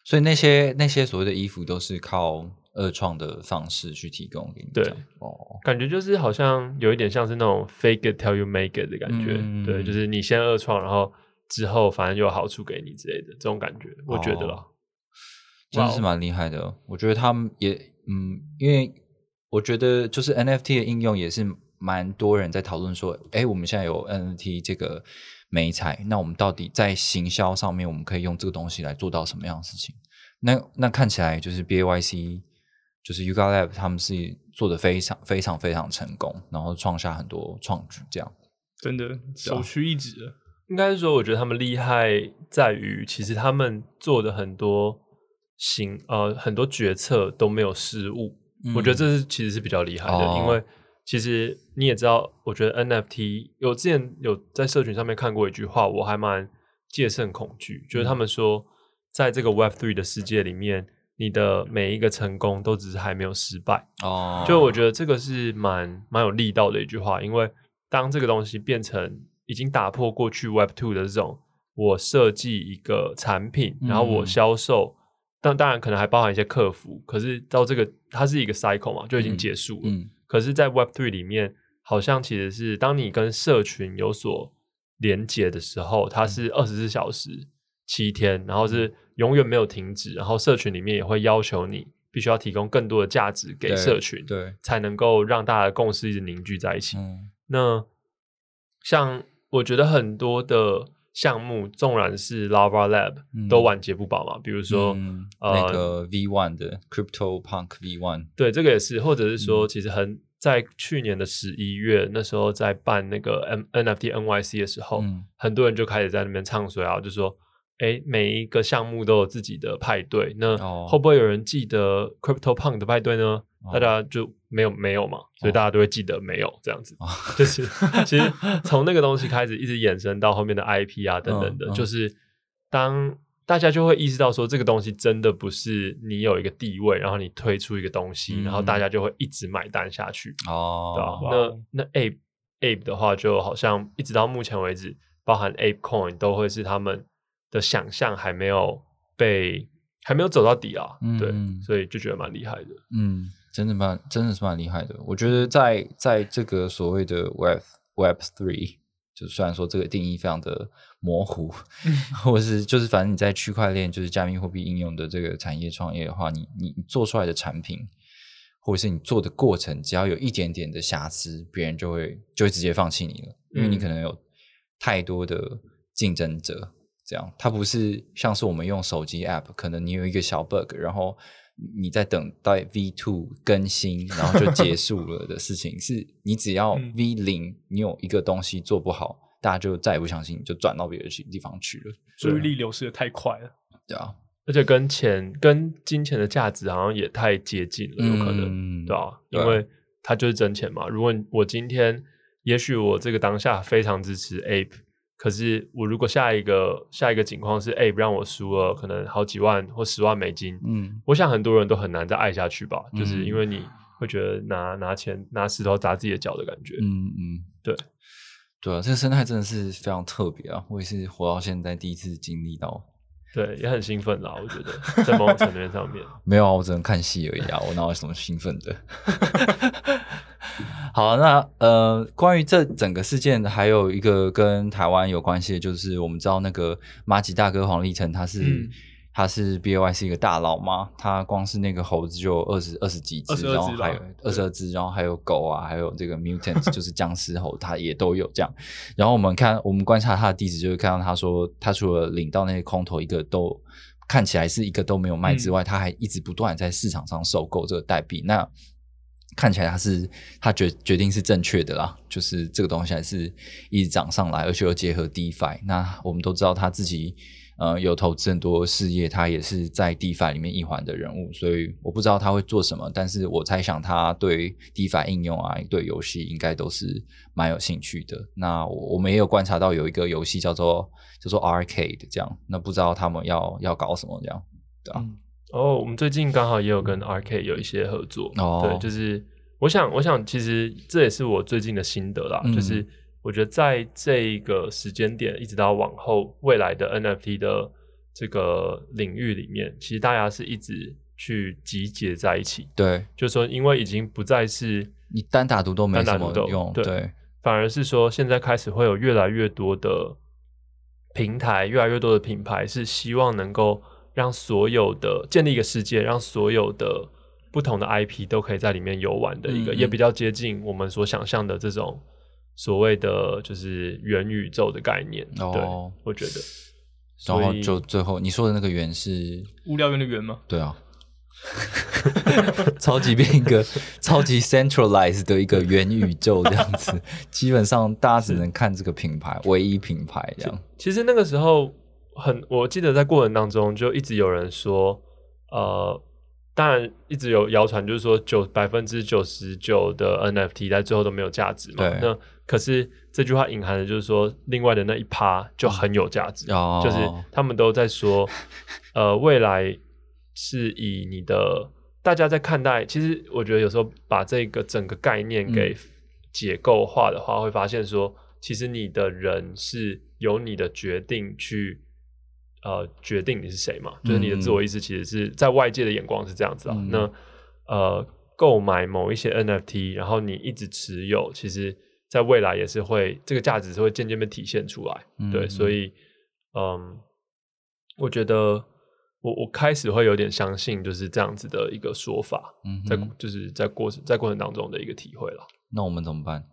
[0.07, 4.89] 所以那些那些所谓的衣服都是靠二创的方式去提供给你，对
[5.19, 11.13] 哦，感觉就是好像有一点像是那种 fake it till you make it 的感觉，嗯对，就是你先二创，然后
[11.49, 14.55] 之后反正有好处给你之类的这种感觉，我觉得啦。
[14.55, 14.65] 哦
[15.69, 16.73] 真的是蛮厉害的。
[16.87, 17.75] 我觉得他们也
[18.07, 18.95] 嗯，因为
[19.51, 21.45] 我觉得就是 NFT 的应用也是
[21.79, 25.03] 蛮多人在讨论说，哎，我们现在有 NFT 这个
[25.57, 29.95] 美彩，那我们到底在行销上面，我们可以用这个东西来做到什么样的事情？
[30.41, 32.43] 那那看起来就是 BAYC，
[33.03, 34.15] 就是 Yuga Lab 他们是
[34.53, 38.31] 做的非常非常非常成功，然后创下很多创举，这样。
[38.83, 40.35] 真的首屈一指了。
[40.69, 42.11] 应该是说，我觉得他们厉害
[42.51, 45.01] 在于，其实他们做的很多
[45.57, 48.37] 行呃很多决策都没有失误，
[48.75, 50.63] 我觉得这是其实是比较厉害的，哦因为
[51.07, 56.51] 其实你也知道，我觉得 NFT 有之前有在社群上面看过一句话，我还蛮
[56.89, 58.67] 戒慎恐惧，就是他们说，
[59.13, 60.85] 在这个 Web Three 的世界里面，
[61.17, 63.87] 你的每一个成功都只是还没有失败。
[64.03, 67.49] 哦，就我觉得这个是蛮蛮有力道的一句话，因为
[67.89, 71.39] 当这个东西变成已经打破过去 Web Two 的这种，
[71.77, 74.97] 我设计一个产品，然后我嗯销售，
[75.41, 79.83] 但当然可能还包含一些客服，可是到这个它是一个 cycle 嘛，就已经嗯结束了。
[79.85, 84.53] 嗯可是，在 Web Three 里面，好像其实是当你跟社群有所
[84.99, 87.49] 连接的时候，它是二十四小时、
[87.87, 96.97] 七天，然后是永远没有停止，然后社群里面也会要求你必须要提供更多的价值给社群，对，才能够让大家的共识一直凝聚在一起。
[96.97, 97.31] 嗯。
[97.49, 97.85] 那
[98.83, 103.49] 像我觉得很多的项目，纵然是 Lava Lab，、嗯。
[103.49, 109.39] 都晚节不保嘛，比如说、嗯呃那个 V One 的 Crypto Punk V One，对，这个也是，或者是嗯。
[109.39, 117.35] 说，其实很在去年的十一月，那时候在办那个 N NFT NYC 的时候，嗯很多人就开始在那边唱衰啊，就说，
[117.79, 120.87] 哎，每一个项目都有自己的派对，那哦。
[120.87, 123.43] 会不会有人记得 Crypto Punk 的派对呢？
[123.67, 123.73] 哦。
[123.73, 127.07] 大家就没有没有嘛，所以大家都会记得没有这样子，哦。
[127.37, 127.67] 就是
[128.07, 128.33] 其实
[128.65, 132.15] 从那个东西开始，一直衍生到后面的 IP 啊等等的，就是
[132.71, 138.45] 当大家就会意识到说，这个东西真的不是你有一个地位，然后你推出一个东西，嗯。
[138.45, 141.31] 然后大家就会一直买单下去，哦，哇。
[141.31, 142.19] 那那 Ape
[142.61, 147.05] Ape 的话，就好像一直到目前为止，包含 Ape Coin 都会是他们
[147.51, 148.83] 的想象还没有
[149.17, 149.69] 被
[150.03, 150.87] 还没有走到底啊，
[151.19, 152.71] 对嗯，所以就觉得蛮厉害的。
[152.97, 154.95] 嗯，真的蛮真的是蛮厉害的。
[155.07, 157.63] 我觉得在在这个所谓的 Web
[157.95, 158.77] Web Three，
[159.15, 160.69] 就虽然说这个定义非常的
[161.01, 161.51] 模糊，
[162.23, 167.79] 或是就是反正你在区块链就是加密货币应用的这个产业创业的话，你你你做出来的产品，
[168.61, 174.19] 或者是你做的过程，只要有一点点的瑕疵，别人就会就会直接放弃你了，因为你嗯可能有
[174.79, 175.59] 太多的
[175.95, 176.75] 竞争者。
[177.07, 181.17] 这样，它不是像是我们用手机 app，可能你有一个小 bug，然后
[181.75, 185.79] 你在等待 V two 更新，然后就结束了的事情。
[185.81, 191.95] 是你只要 V 零，你有一个东西做不好，大家就再也不相信，就转到别的地方去了。
[192.19, 193.51] 注意力流失的太快了，
[193.87, 194.15] 对啊，
[194.47, 199.67] 而且跟钱、跟金钱的价值好像也太接近了，有可能，对啊，因为
[200.03, 200.87] 它就是真钱嘛。
[200.89, 202.05] 如果我今天，
[202.43, 204.86] 也许我这个当下非常支持 Ape。
[205.27, 213.61] 可是我如果下一个下一个情况是，哎，让我输了，可能好几万或十万美金，嗯，我想很多人都很难再爱下去吧，就是因为你
[213.99, 217.75] 会觉得拿拿钱拿石头砸自己的脚的感觉，嗯嗯，对，
[218.61, 222.81] 对啊，这个生态真的是非常特别啊，我也是活到现在第一次经历到，
[223.35, 228.77] 对，也很兴奋啦，我觉得在某种层面上面， 没有啊，我只能看戏而已啊，我哪有什么兴奋的。
[230.97, 238.67] 好，那呃，关于这整个事件，还有一个跟台湾有关系的，就是我们知道那个马吉大哥黄立成，他是
[239.13, 248.51] 他是 B O Y 是一个大佬嘛，他光是那个猴子就二十二十几只，然后还有二十二只，然后还有狗啊，还有这个 mutant 就是僵尸猴，他也都有这样。
[248.97, 253.55] 然后我们看，我们观察他的地址，就会看到他说，他除了领到那些空投一个都
[254.09, 258.23] 看起来是一个都没有卖之外，他还一直不断在市场上收购这个代币。
[258.25, 258.49] 那
[259.37, 260.09] 看起来他是
[260.41, 263.31] 他决决定是正确的啦，就是这个东西还是
[263.69, 265.61] 一直涨上来，而且又结合 DeFi。
[265.67, 267.15] 那我们都知道他自己
[267.59, 278.17] 呃有投资很多事业，他也是在 DeFi 里面一环的人物，所以我不知道他会做什么，但是我猜想他对 DeFi 应用啊，对游戏应该都是蛮有兴趣的。
[278.35, 284.43] 那我我们也有观察到有一个游戏叫做叫做 Arcade 这样，那不知道他们要要搞什么这样，
[284.83, 285.05] 对吧？
[285.57, 288.31] 哦，我们最近刚好也有跟 RK 有一些合作，
[288.63, 289.25] 对，就是
[289.59, 292.87] 我想，我想其实这也是我最近的心得啦，就是
[293.23, 297.73] 我觉得在这个时间点，一直到往后未来的 NFT 的
[298.13, 307.11] 这个领域里面，其实大家是一直去集结在一起，对，就是说，因为已经不再是你单打独斗没什么用，对，
[307.43, 310.17] 反而是说现在开始会有越来越多的
[311.15, 313.83] 平台，越来越多的品牌是希望能够。
[314.17, 317.07] 让所有的建立一个世界，让所有的
[317.53, 322.01] 不同的 IP 都可以在里面游玩的一个，也比较接近我们所想象的这种
[322.55, 325.23] 所谓的就是元宇宙的概念。
[325.39, 326.41] 哦，我觉得，
[327.27, 330.41] 然后就最后你说的那个元是物料园的元吗？
[330.49, 330.75] 对啊，
[332.81, 333.63] 超级变一个
[334.01, 336.99] 超级 centralized 的一个元宇宙这样子，
[337.31, 340.59] 基本上大家只能看这个品牌，唯一品牌这样。
[340.79, 341.71] 其实那个时候。
[342.17, 345.01] 很，我记得在过程当中就一直有人说，
[345.51, 346.03] 呃，
[346.55, 351.89] 当然一直有谣传，就是说九百分之九十九的 NFT 在最后都没有价值嘛。
[352.01, 356.47] 那可是这句话隐含的就是说，另外的那一趴就很有价值，
[356.83, 356.97] 就是
[357.31, 358.29] 他们都在说，
[358.95, 359.77] 呃，未来
[360.35, 361.71] 是以你的
[362.03, 362.85] 大家在看待。
[362.85, 365.77] 其实我觉得有时候把这个整个概念给
[366.33, 371.83] 解构化的话，会发现说，其实你的人是由你的决定去。
[372.67, 373.93] 呃，决定你是谁嘛？
[374.03, 376.75] 就是你的自我意识，其实是在外界的眼光是这样子啊。
[376.91, 377.09] 那
[377.69, 378.05] 呃，
[378.37, 381.77] 购买某一些 NFT，然后你一直持有，其实
[382.09, 385.07] 在未来也是会这个价值是会渐渐被体现出来。
[385.31, 385.93] 对，所以
[386.59, 386.99] 嗯，
[387.99, 388.65] 我觉得
[389.21, 392.53] 我我开始会有点相信就是这样子的一个说法。
[392.65, 395.47] 嗯，在就是在过程在过程当中的一个体会了。
[395.71, 396.45] 那我们怎么办？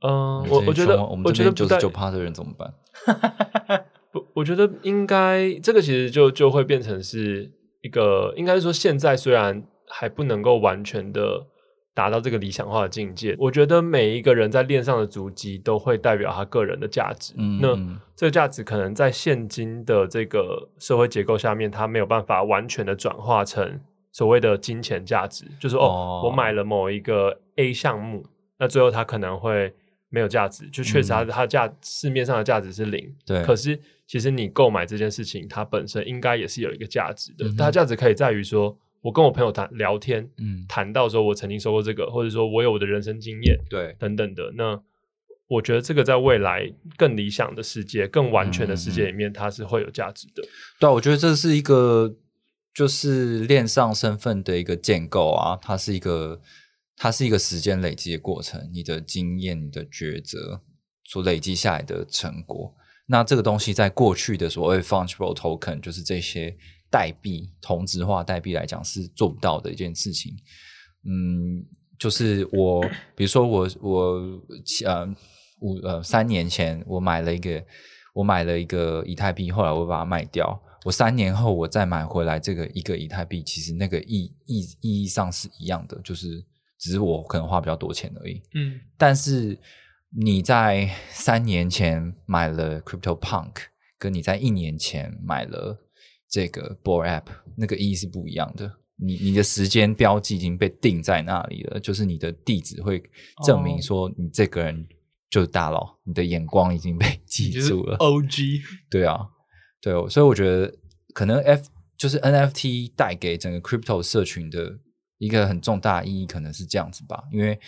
[0.00, 2.74] 嗯，我我觉得我们这边九十九趴的人怎么办？
[4.34, 11.46] 不，我觉得应该这个其实就就会变成是一个，应该是说现在虽然还不能够完全的
[11.94, 17.32] 达到这个理想化的境界，我觉得每一个人在链上的足迹都会代表他个人的价值。
[17.36, 17.76] 嗯，那
[18.16, 28.24] 这个价值可能在现今的这个社会结构下面，它没有办法完全的转化成所谓的金钱价值，就是哦，我买了某一个 A 项目，
[28.58, 29.72] 那最后它可能会
[30.08, 33.14] 没有价值，就确实它它价市面上的价值是零。
[33.24, 33.78] 对，可是。
[34.06, 37.50] 其实你购买这件事情，它本身应该也是有一个价值的。
[37.56, 44.52] 它价值可以在于说，我跟我朋友谈聊天，嗯，谈到说我曾经收过这个，或者说我有我的人生经验，对，等等的。
[44.56, 44.78] 那
[45.46, 50.42] 我觉得这个在未来更理想的世界、更完全的世界里面，它是会有价值的。
[50.78, 52.14] 对，我觉得这是一个
[52.74, 56.40] 就是链上身份的一个建构啊，它是一个
[56.96, 60.62] 它是一个时间累积的过程，你的经验、你的抉择
[61.04, 62.74] 所累积下来的成果。
[63.06, 66.56] 那这个东西在过去的所谓 fungible token，就是这些
[66.90, 70.34] 代币同质化代币来讲是做不到的一件事情。
[71.04, 71.62] 嗯，
[71.98, 72.80] 就是我，
[73.14, 74.40] 比如说我我
[74.86, 75.14] 呃
[75.60, 77.62] 五呃三年前我买了一个
[78.14, 86.42] 我买了一个以太币，后来我把它卖掉，我三年后我再买回来这个一个以太币，其实那个意意意义上是一样的，就是
[86.78, 88.40] 只是我可能花比较多钱而已。
[88.54, 89.58] 嗯，但是
[90.16, 93.54] 你在三年前买了 Crypto Punk，
[93.98, 95.76] 跟你在一年前买了
[96.28, 97.24] 这个 b o r App，
[97.56, 98.78] 那个意义是不一样的。
[98.96, 103.02] 你你的时间标记已经被定在那里了，就是你的地址会
[103.44, 104.86] 证明说你这个人
[105.28, 107.96] 就是大佬，你的眼光已经被 记住了。
[107.96, 109.18] OG，对啊，
[109.80, 110.72] 对哦，所以我觉得
[111.12, 114.78] 可能 F 就是 NFT 带给整个 crypto 社群的
[115.18, 117.24] 一个很重大的意义，可能是这样子吧。
[117.32, 117.58] 因为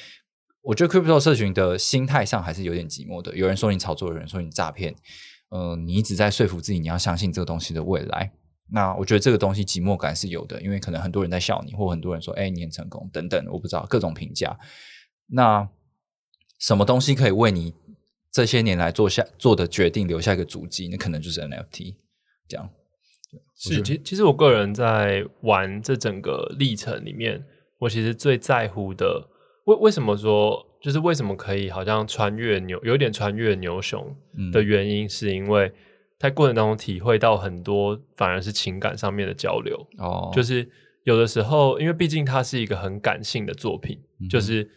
[0.67, 3.35] 我觉得 crypto 社群的心态上还是有点寂寞的。
[3.37, 4.93] 有人说你炒作，有人说你诈骗，
[5.51, 8.33] 呃，你一直在说服自己你要相信这个东西的未来。
[8.73, 14.59] 那我觉得这个东西寂寞感是有的，因为可能很多人在笑你，或很多人说：“哎，你很成功”等等，我不知道各种评价。
[15.29, 15.69] 那
[16.59, 17.73] 什么东西可以为你
[18.33, 20.89] 这些年来做下做的决定留下一个足迹？
[20.89, 21.95] 那可能就是 NFT
[22.49, 22.69] 这样。
[23.55, 27.45] 是，其其实我个人在玩这整个历程里面，
[27.79, 29.29] 我其实最在乎的，
[29.67, 35.73] 为为什么说，就是为什么可以好像穿越牛，有点穿越牛熊嗯的原因，是因为
[36.19, 39.77] 在过程当中体会到很多，反而是情感上面的交流。
[39.99, 40.69] 哦，就是
[41.05, 44.69] 有的时候，因为毕竟它是一个很感性的作品，嗯就是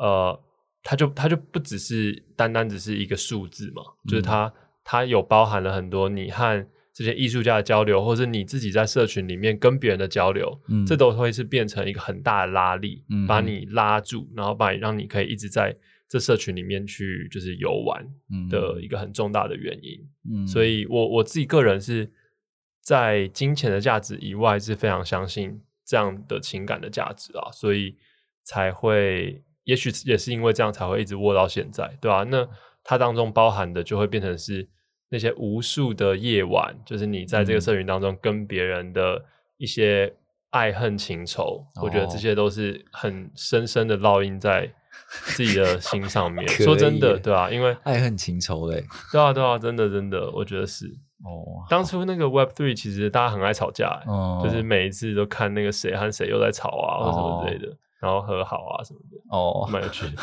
[0.00, 0.38] 呃，
[0.82, 6.66] 它就它就不只是单单只是一个数字嘛，就是嗯它它有包含了很多你和
[6.98, 15.72] 这些艺术家的交流，或是你自己在社群里面跟别人的交流，嗯这都会是变成一个很大的拉力，嗯把你拉住，然后把你让你可以一直在
[16.08, 19.96] 这社群里面去就是游玩嗯的一个很重大的原因。
[20.28, 22.10] 嗯所以我我自己个人是
[22.82, 27.96] 在金钱的价值以外，是非常相信这样的情感的价值啊，所以
[28.42, 32.48] 才会，也许也是因为这样才会一直握到现在，对吧、那
[32.82, 34.68] 它当中包含的就会变成是
[35.08, 39.24] 那些无数的夜晚，就是你在这个嗯社群当中跟别人的
[39.56, 40.12] 一些
[40.50, 44.70] 爱恨情仇，我觉得这哦些都是很深深的烙印在
[45.34, 46.46] 自己的心上面。
[46.48, 48.84] 可说真的，对啊，因为爱恨情仇嘞。
[49.12, 50.86] 对啊，对啊，真的真的，我觉得是。
[51.24, 60.22] 哦，当初那个 Web Three 其实大家很爱吵架、欸，哦就是每一次都看那个谁和谁又在吵啊，或什么之类的，然后和好啊什么的，哦，蛮有趣的。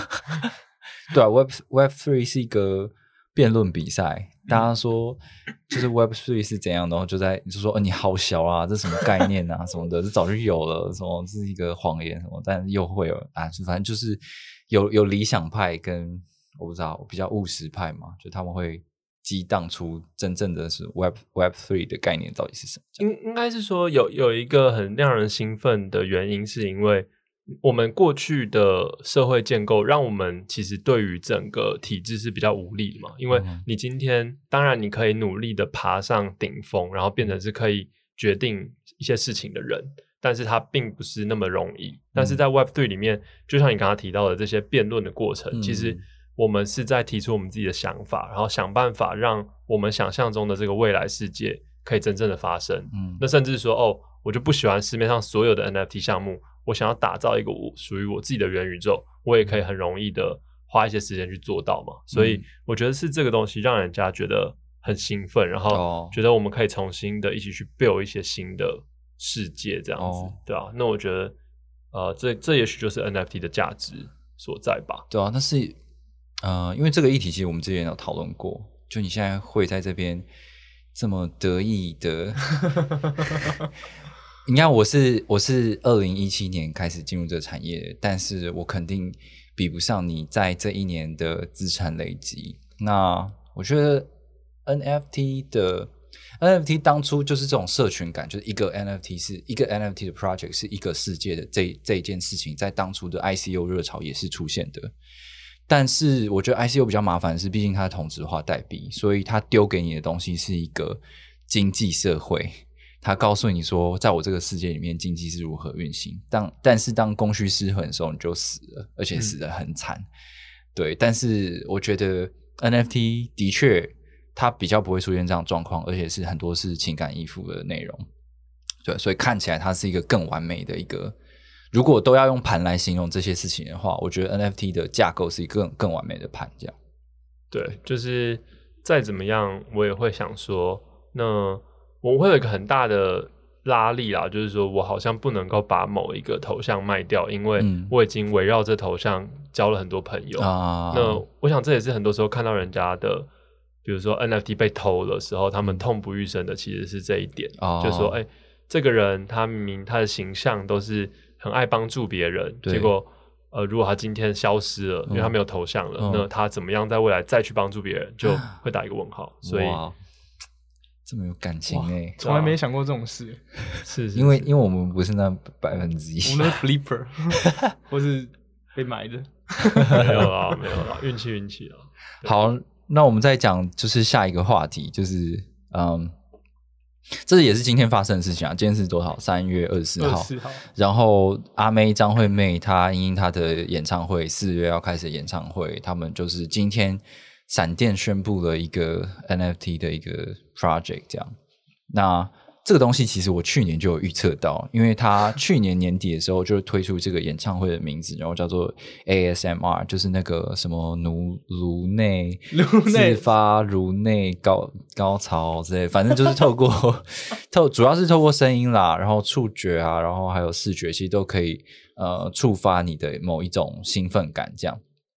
[1.14, 2.92] 对啊，Web Web Three 是一个
[3.34, 5.18] 辩论比赛，大家说
[5.68, 14.20] 就是 Web Three 是怎样，然后就在你就说，哦，你好小啊，这什么概念啊，什么的，这早就有了，什么这是一个谎言什么，但又会有啊，反正就是
[14.70, 16.22] 有有理想派跟
[16.60, 18.84] 我不知道比较务实派嘛，就他们会
[19.24, 22.86] 激荡出真正的是 Web Web Three 的概念到底是什么。
[23.00, 27.08] 应应该是说有有一个很让人兴奋的原因，是因为
[27.62, 33.14] 我们过去的社会建构，让我们其实对于整个体制是比较无力的嘛。
[33.18, 37.88] 因为嗯你今天当然你可以努力的爬上顶峰，然后变成是可以
[38.18, 39.80] 决定一些事情的人，
[40.20, 42.00] 但是它并不是那么容易。
[42.14, 46.00] 但是在 Web Three 里面，就像你刚刚提到的这些辩论的过程，其实嗯
[46.36, 52.78] 我们是在提出我们自己的想法，然后想办法让我们想象中的这个未来世界可以真正的发生。
[52.92, 61.94] 嗯那甚至说，哦，我就不喜欢市面上所有的 NFT 项目，我想要打造一个我属于我自己的元宇宙，我也可以很容易的花一些时间去做到嘛。
[62.06, 68.84] 所以嗯我觉得是这个东西让人家觉得很兴奋，然后哦觉得我们可以重新的一起去 build 一些新的
[69.18, 71.34] 世界，这样子，哦对啊，那我觉得，
[71.92, 73.94] 呃，这这也许就是 NFT 的价值
[74.36, 75.06] 所在吧。
[75.10, 75.74] 对啊，但是
[76.44, 80.24] 呃，因为这个议题其实我们之前有讨论过，就你现在会在这边
[80.94, 82.34] 这么得意的，
[84.48, 89.12] 你看我是我是二零一七年开始进入这个产业，但是我肯定
[89.56, 92.56] 比不上你在这一年的资产累积。
[92.78, 94.06] 那我觉得
[94.66, 95.90] NFT 的
[96.40, 104.92] NFT 当初就是这种社群感，就是一个 NFT 是一个 NFT 的 project 是一个世界的这这一件事情，在当初的 ICO 热潮也是出现的。
[105.66, 111.02] 但是我觉得 ICO 比较麻烦的是，毕竟它是同质化代币，所以它丢给你的东西是一个
[111.48, 112.52] 经济社会，
[113.06, 116.20] 它告诉你说，在我这个世界里面，经济是如何运行。
[116.28, 120.04] 当但是当供需失衡的时候，你就死了，而且死得很惨。
[120.74, 122.28] 对，但是我觉得
[122.58, 123.88] NFT 的确
[124.34, 127.96] 它比较不会出现这样状况，而且是很多是情感依附的内容。
[128.84, 131.16] 对，所以看起来它是一个更完美的一个。
[131.72, 136.76] 如果都要用盘来形容这些事情的话，我觉得 NFT 的架构是一个更更完美的盘，这样。
[137.52, 138.44] 对，就是
[138.84, 140.82] 再怎么样，我也会想说，
[141.14, 141.62] 那
[142.14, 143.28] 我会有一个很大的
[143.64, 147.88] 拉力啦，就是说我好像不能够把某一个头像卖掉，因为嗯。
[147.90, 150.40] 我已经围绕这头像交了很多朋友。
[150.40, 153.26] 啊，那我想这也是很多时候看到人家的
[153.84, 157.82] 比如说 NFT 被偷的时候，他们痛不欲生的其实是这一点，哦。
[157.84, 158.24] 就说哎、
[158.68, 162.74] 这个人他明明他的形象都是很爱帮助别人，对。
[162.74, 163.04] 结果
[163.50, 166.12] 呃，如果他今天消失了，因为他没有头像了，嗯。
[166.14, 168.30] 那他怎么样在未来再去帮助别人，就
[168.62, 169.32] 会打一个问号。
[169.42, 169.92] 所以哇
[171.06, 173.38] 这么有感情哎、从来没想过这种事。
[173.84, 175.30] 是是因为因为我们不是那
[175.60, 177.06] 百分之一，我们是 flipper，
[177.92, 178.28] 或是
[178.76, 179.24] 被买的。
[179.76, 181.78] 没有啦， 没有啦，运气运气啊。
[182.24, 185.44] 好，那我们再讲就是下一个话题，就是
[185.74, 186.10] 嗯，
[187.24, 188.56] 这也是今天发生的事情啊。
[188.56, 189.16] 今天是多少？
[189.20, 190.18] 三月二十四号。
[190.18, 197.00] 二四号，然后阿妹张惠妹她因她的演唱会四月要开始演唱会，他们就是今天
[197.48, 201.34] 闪电宣布了一个 NFT 的一个 project，这样。
[201.94, 202.30] 那
[202.66, 208.74] 这个东西其实我去年就有预测到，因为他去年年底的时候就推出这个演唱会的名字，然后叫做
[209.06, 217.04] ASMR，就是那个什么颅颅内颅内自发颅内高高潮之类，反正就是透过
[217.52, 221.64] 透主要是透过声音啦，然后触觉啊，然后还有视觉，其实都可以
[221.98, 224.76] 呃触发你的某一种兴奋感，这样。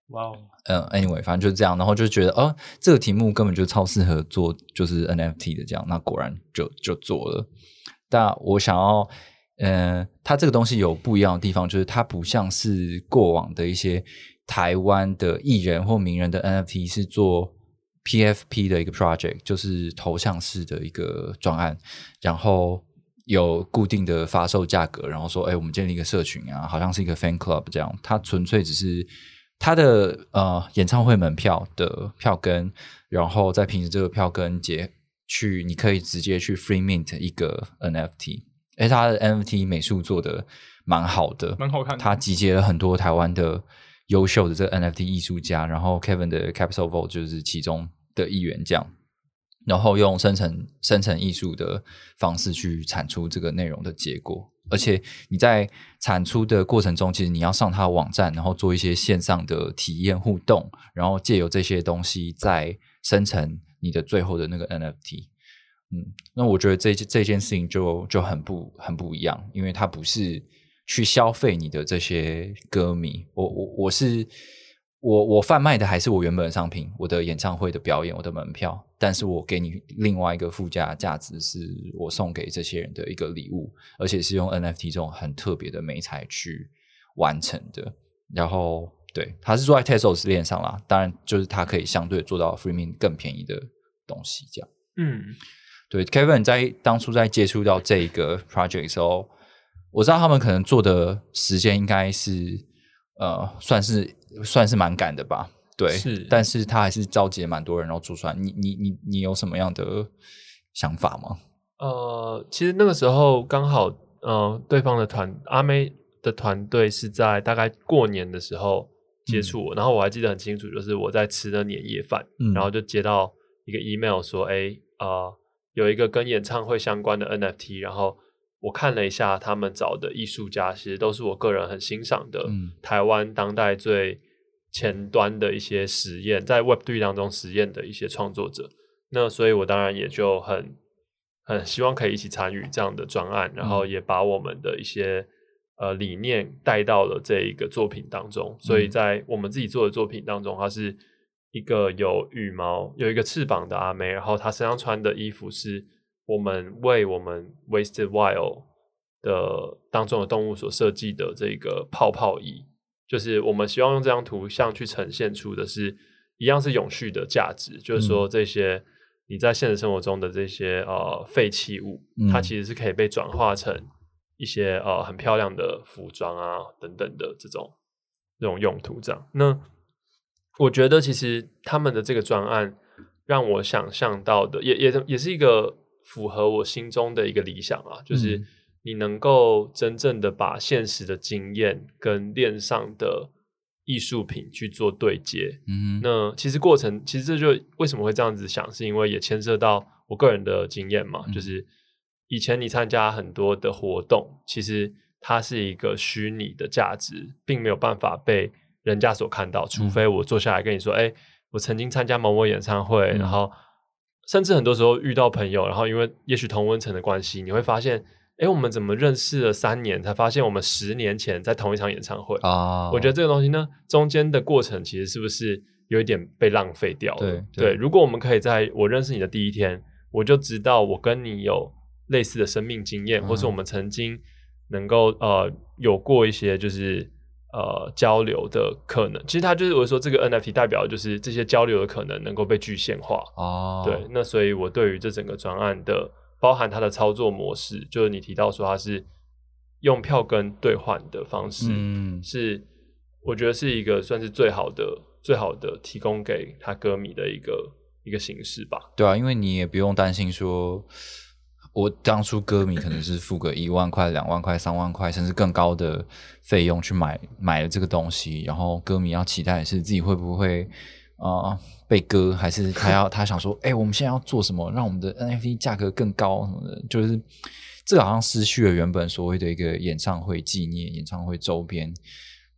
[0.08, 0.36] 哇哦，
[0.68, 7.48] 嗯，anyway，反正就是这样，然后就觉得哦，这个题目根本就超适合做，就是 NFT 的这样，那果然就就做了。
[8.10, 9.08] 但我想要，
[9.60, 14.04] 呃，它这个东西有不一样的地方，就是它不像是过往的一些
[14.48, 17.54] 台湾的艺人或名人的 NFT 是做
[18.04, 21.78] PFP 的一个 project，就是头像式的一个专案，
[22.22, 22.84] 然后
[23.26, 29.06] 有固定的发售价格，然后说，哎，我们建立一个社群啊，好像是一个 fan club 这样，它纯粹只是。
[29.60, 32.72] 他的呃演唱会门票的票根，
[33.10, 34.92] 然后再凭着这个票根结
[35.28, 38.44] 去，你可以直接去 free mint 一个 NFT，
[38.78, 40.46] 而他的 NFT 美术做的
[40.84, 42.04] 蛮好的，蛮好看的。
[42.04, 43.64] 他集结了很多台湾的
[44.08, 48.86] 优秀的这个 NFT 艺术家，然后 Kevin 的 Capital Vote 就是其中的一员，这样。
[49.66, 51.84] 然后用生成生成艺术的
[52.20, 65.28] 方式去产出这个内容的结果，而且你在产出的过程中，其实你要上他的网站，然后做一些线上的体验互动，然后借由这些东西再生成你的最后的那个 NFT。
[65.92, 70.44] 嗯，那我觉得这这件事情就就很不很不一样，因为它不是
[70.88, 74.28] 去消费你的这些歌迷，我我我是
[75.06, 81.60] 我我贩卖的还是我原本的商品，我的演唱会的表演，我的门票，但是我给你另外一个附加价值，是
[81.94, 86.72] 我送给这些人的一个礼物，而且是用 NFT 这种很特别的美材去
[87.18, 87.94] 完成的。
[88.34, 93.62] 然后，对，它是做在 Tesos 链上啦，当然就是它可以相对做到 Freeman 更便宜的
[94.08, 94.70] 东西，这样。
[94.98, 95.22] 嗯，
[95.88, 99.30] 对，Kevin 在当初在接触到这一个 project 的时候，
[99.92, 102.66] 我知道他们可能做的时间应该是
[103.20, 105.50] 呃，算是算是蛮赶的吧。
[105.78, 108.34] 对，是但是他还是召集了蛮多人，然后做出来。
[108.34, 110.08] 你你你你有什么样的
[110.74, 111.38] 想法吗？
[111.80, 118.90] 呃，其实那个时候刚好，呃，对方的团阿妹的团队是在大概过年的时候
[119.26, 123.34] 接触我，然后我还记得很清楚，就是我在吃的年夜饭，嗯然后就接到
[123.66, 125.34] 一个 email 说，哎，呃，
[125.74, 128.18] 有一个跟演唱会相关的 NFT，然后
[128.62, 134.22] 我看了一下他们找的艺术家，其实都是我个人很欣赏的，嗯台湾当代最
[134.76, 138.70] 前端的一些实验，在 Web 3当中实验的一些创作者。
[139.10, 140.76] 那所以，我当然也就很
[141.46, 145.26] 很希望可以一起参与这样的专案，然后也把我们的一些
[145.78, 148.54] 呃理念带到了这一个作品当中。
[148.60, 150.94] 所以在我们自己做的作品当中，它是
[151.52, 155.86] 一个有羽毛、有一个翅膀的阿妹，然后她身上穿的衣服是
[156.26, 158.64] 我们为我们 Wasted Wild
[159.22, 162.66] 的当中的动物所设计的这个泡泡衣。
[163.08, 165.96] 就是我们希望用这张图像去呈现出的是
[166.38, 168.84] 一样是永续的价值，就是说这些
[169.28, 173.76] 你在现实生活中的这些呃废弃物，嗯它其实是可以被转化成
[174.38, 177.74] 一些呃很漂亮的服装啊等等的这种
[178.40, 179.00] 这种用途。
[179.00, 179.60] 这样，那
[180.58, 182.78] 我觉得其实他们的这个专案
[183.26, 188.38] 让我想象到的，也也也是一个符合我心中的一个理想啊，就是。
[188.38, 188.48] 嗯
[188.86, 193.32] 你能够真正的把现实的经验跟链上的
[193.86, 201.34] 艺术品去做对接，嗯那其实过程其实这就为什么会这样子想，是因为也牵涉到我个人的经验嘛，嗯。
[201.34, 201.66] 就是
[202.28, 208.52] 以前你参加很多的活动，其实它是一个虚拟的价值，并没有办法被
[208.84, 211.12] 人家所看到，除非我坐下来跟你说，哎、
[211.52, 213.18] 我曾经参加某某演唱会，嗯。
[213.18, 213.52] 然后
[214.28, 218.04] 甚至很多时候遇到朋友，然后因为也许同温层的关系，你会发现，
[218.38, 222.38] 哎，我们怎么认识了三年，才发现我们十年前在同一场演唱会。
[222.42, 227.20] 啊，我觉得这个东西呢，中间的过程其实是不是有一点被浪费掉了。
[227.20, 229.82] 对对，如果我们可以在我认识你的第一天，
[230.12, 231.72] 我就知道我跟你有
[232.08, 234.20] 类似的生命经验，嗯或是我们曾经
[234.70, 237.10] 能够呃有过一些就是
[237.54, 239.22] 呃交流的可能。
[239.26, 243.24] 其实它就是我说这个 NFT 代表的就是这些交流的可能能够被具现化。
[243.38, 246.12] 哦，对，那所以我对于这整个专案的
[246.46, 249.04] 包含它的操作模式，就是你提到说它是
[249.80, 252.64] 用票根兑换的方式，嗯是
[253.24, 257.72] 我觉得是一个算是最好的、最好的提供给他歌迷的一个
[258.04, 258.78] 一个形式吧。
[258.96, 260.86] 对啊，因为你也不用担心说，
[261.74, 266.06] 我当初歌迷可能是付个 一万块、两万块、三万块，甚至更高的
[266.44, 270.70] 费用去买买了这个东西，然后歌迷要期待的是自己会不会
[271.18, 276.46] 啊、呃被割，还是 他要他想说，哎、我们现在要做什么，让我们的 NFT 价格更高？
[276.46, 277.20] 什么的，就是
[277.86, 281.94] 这个好像失去了原本所谓的一个演唱会纪念、演唱会周边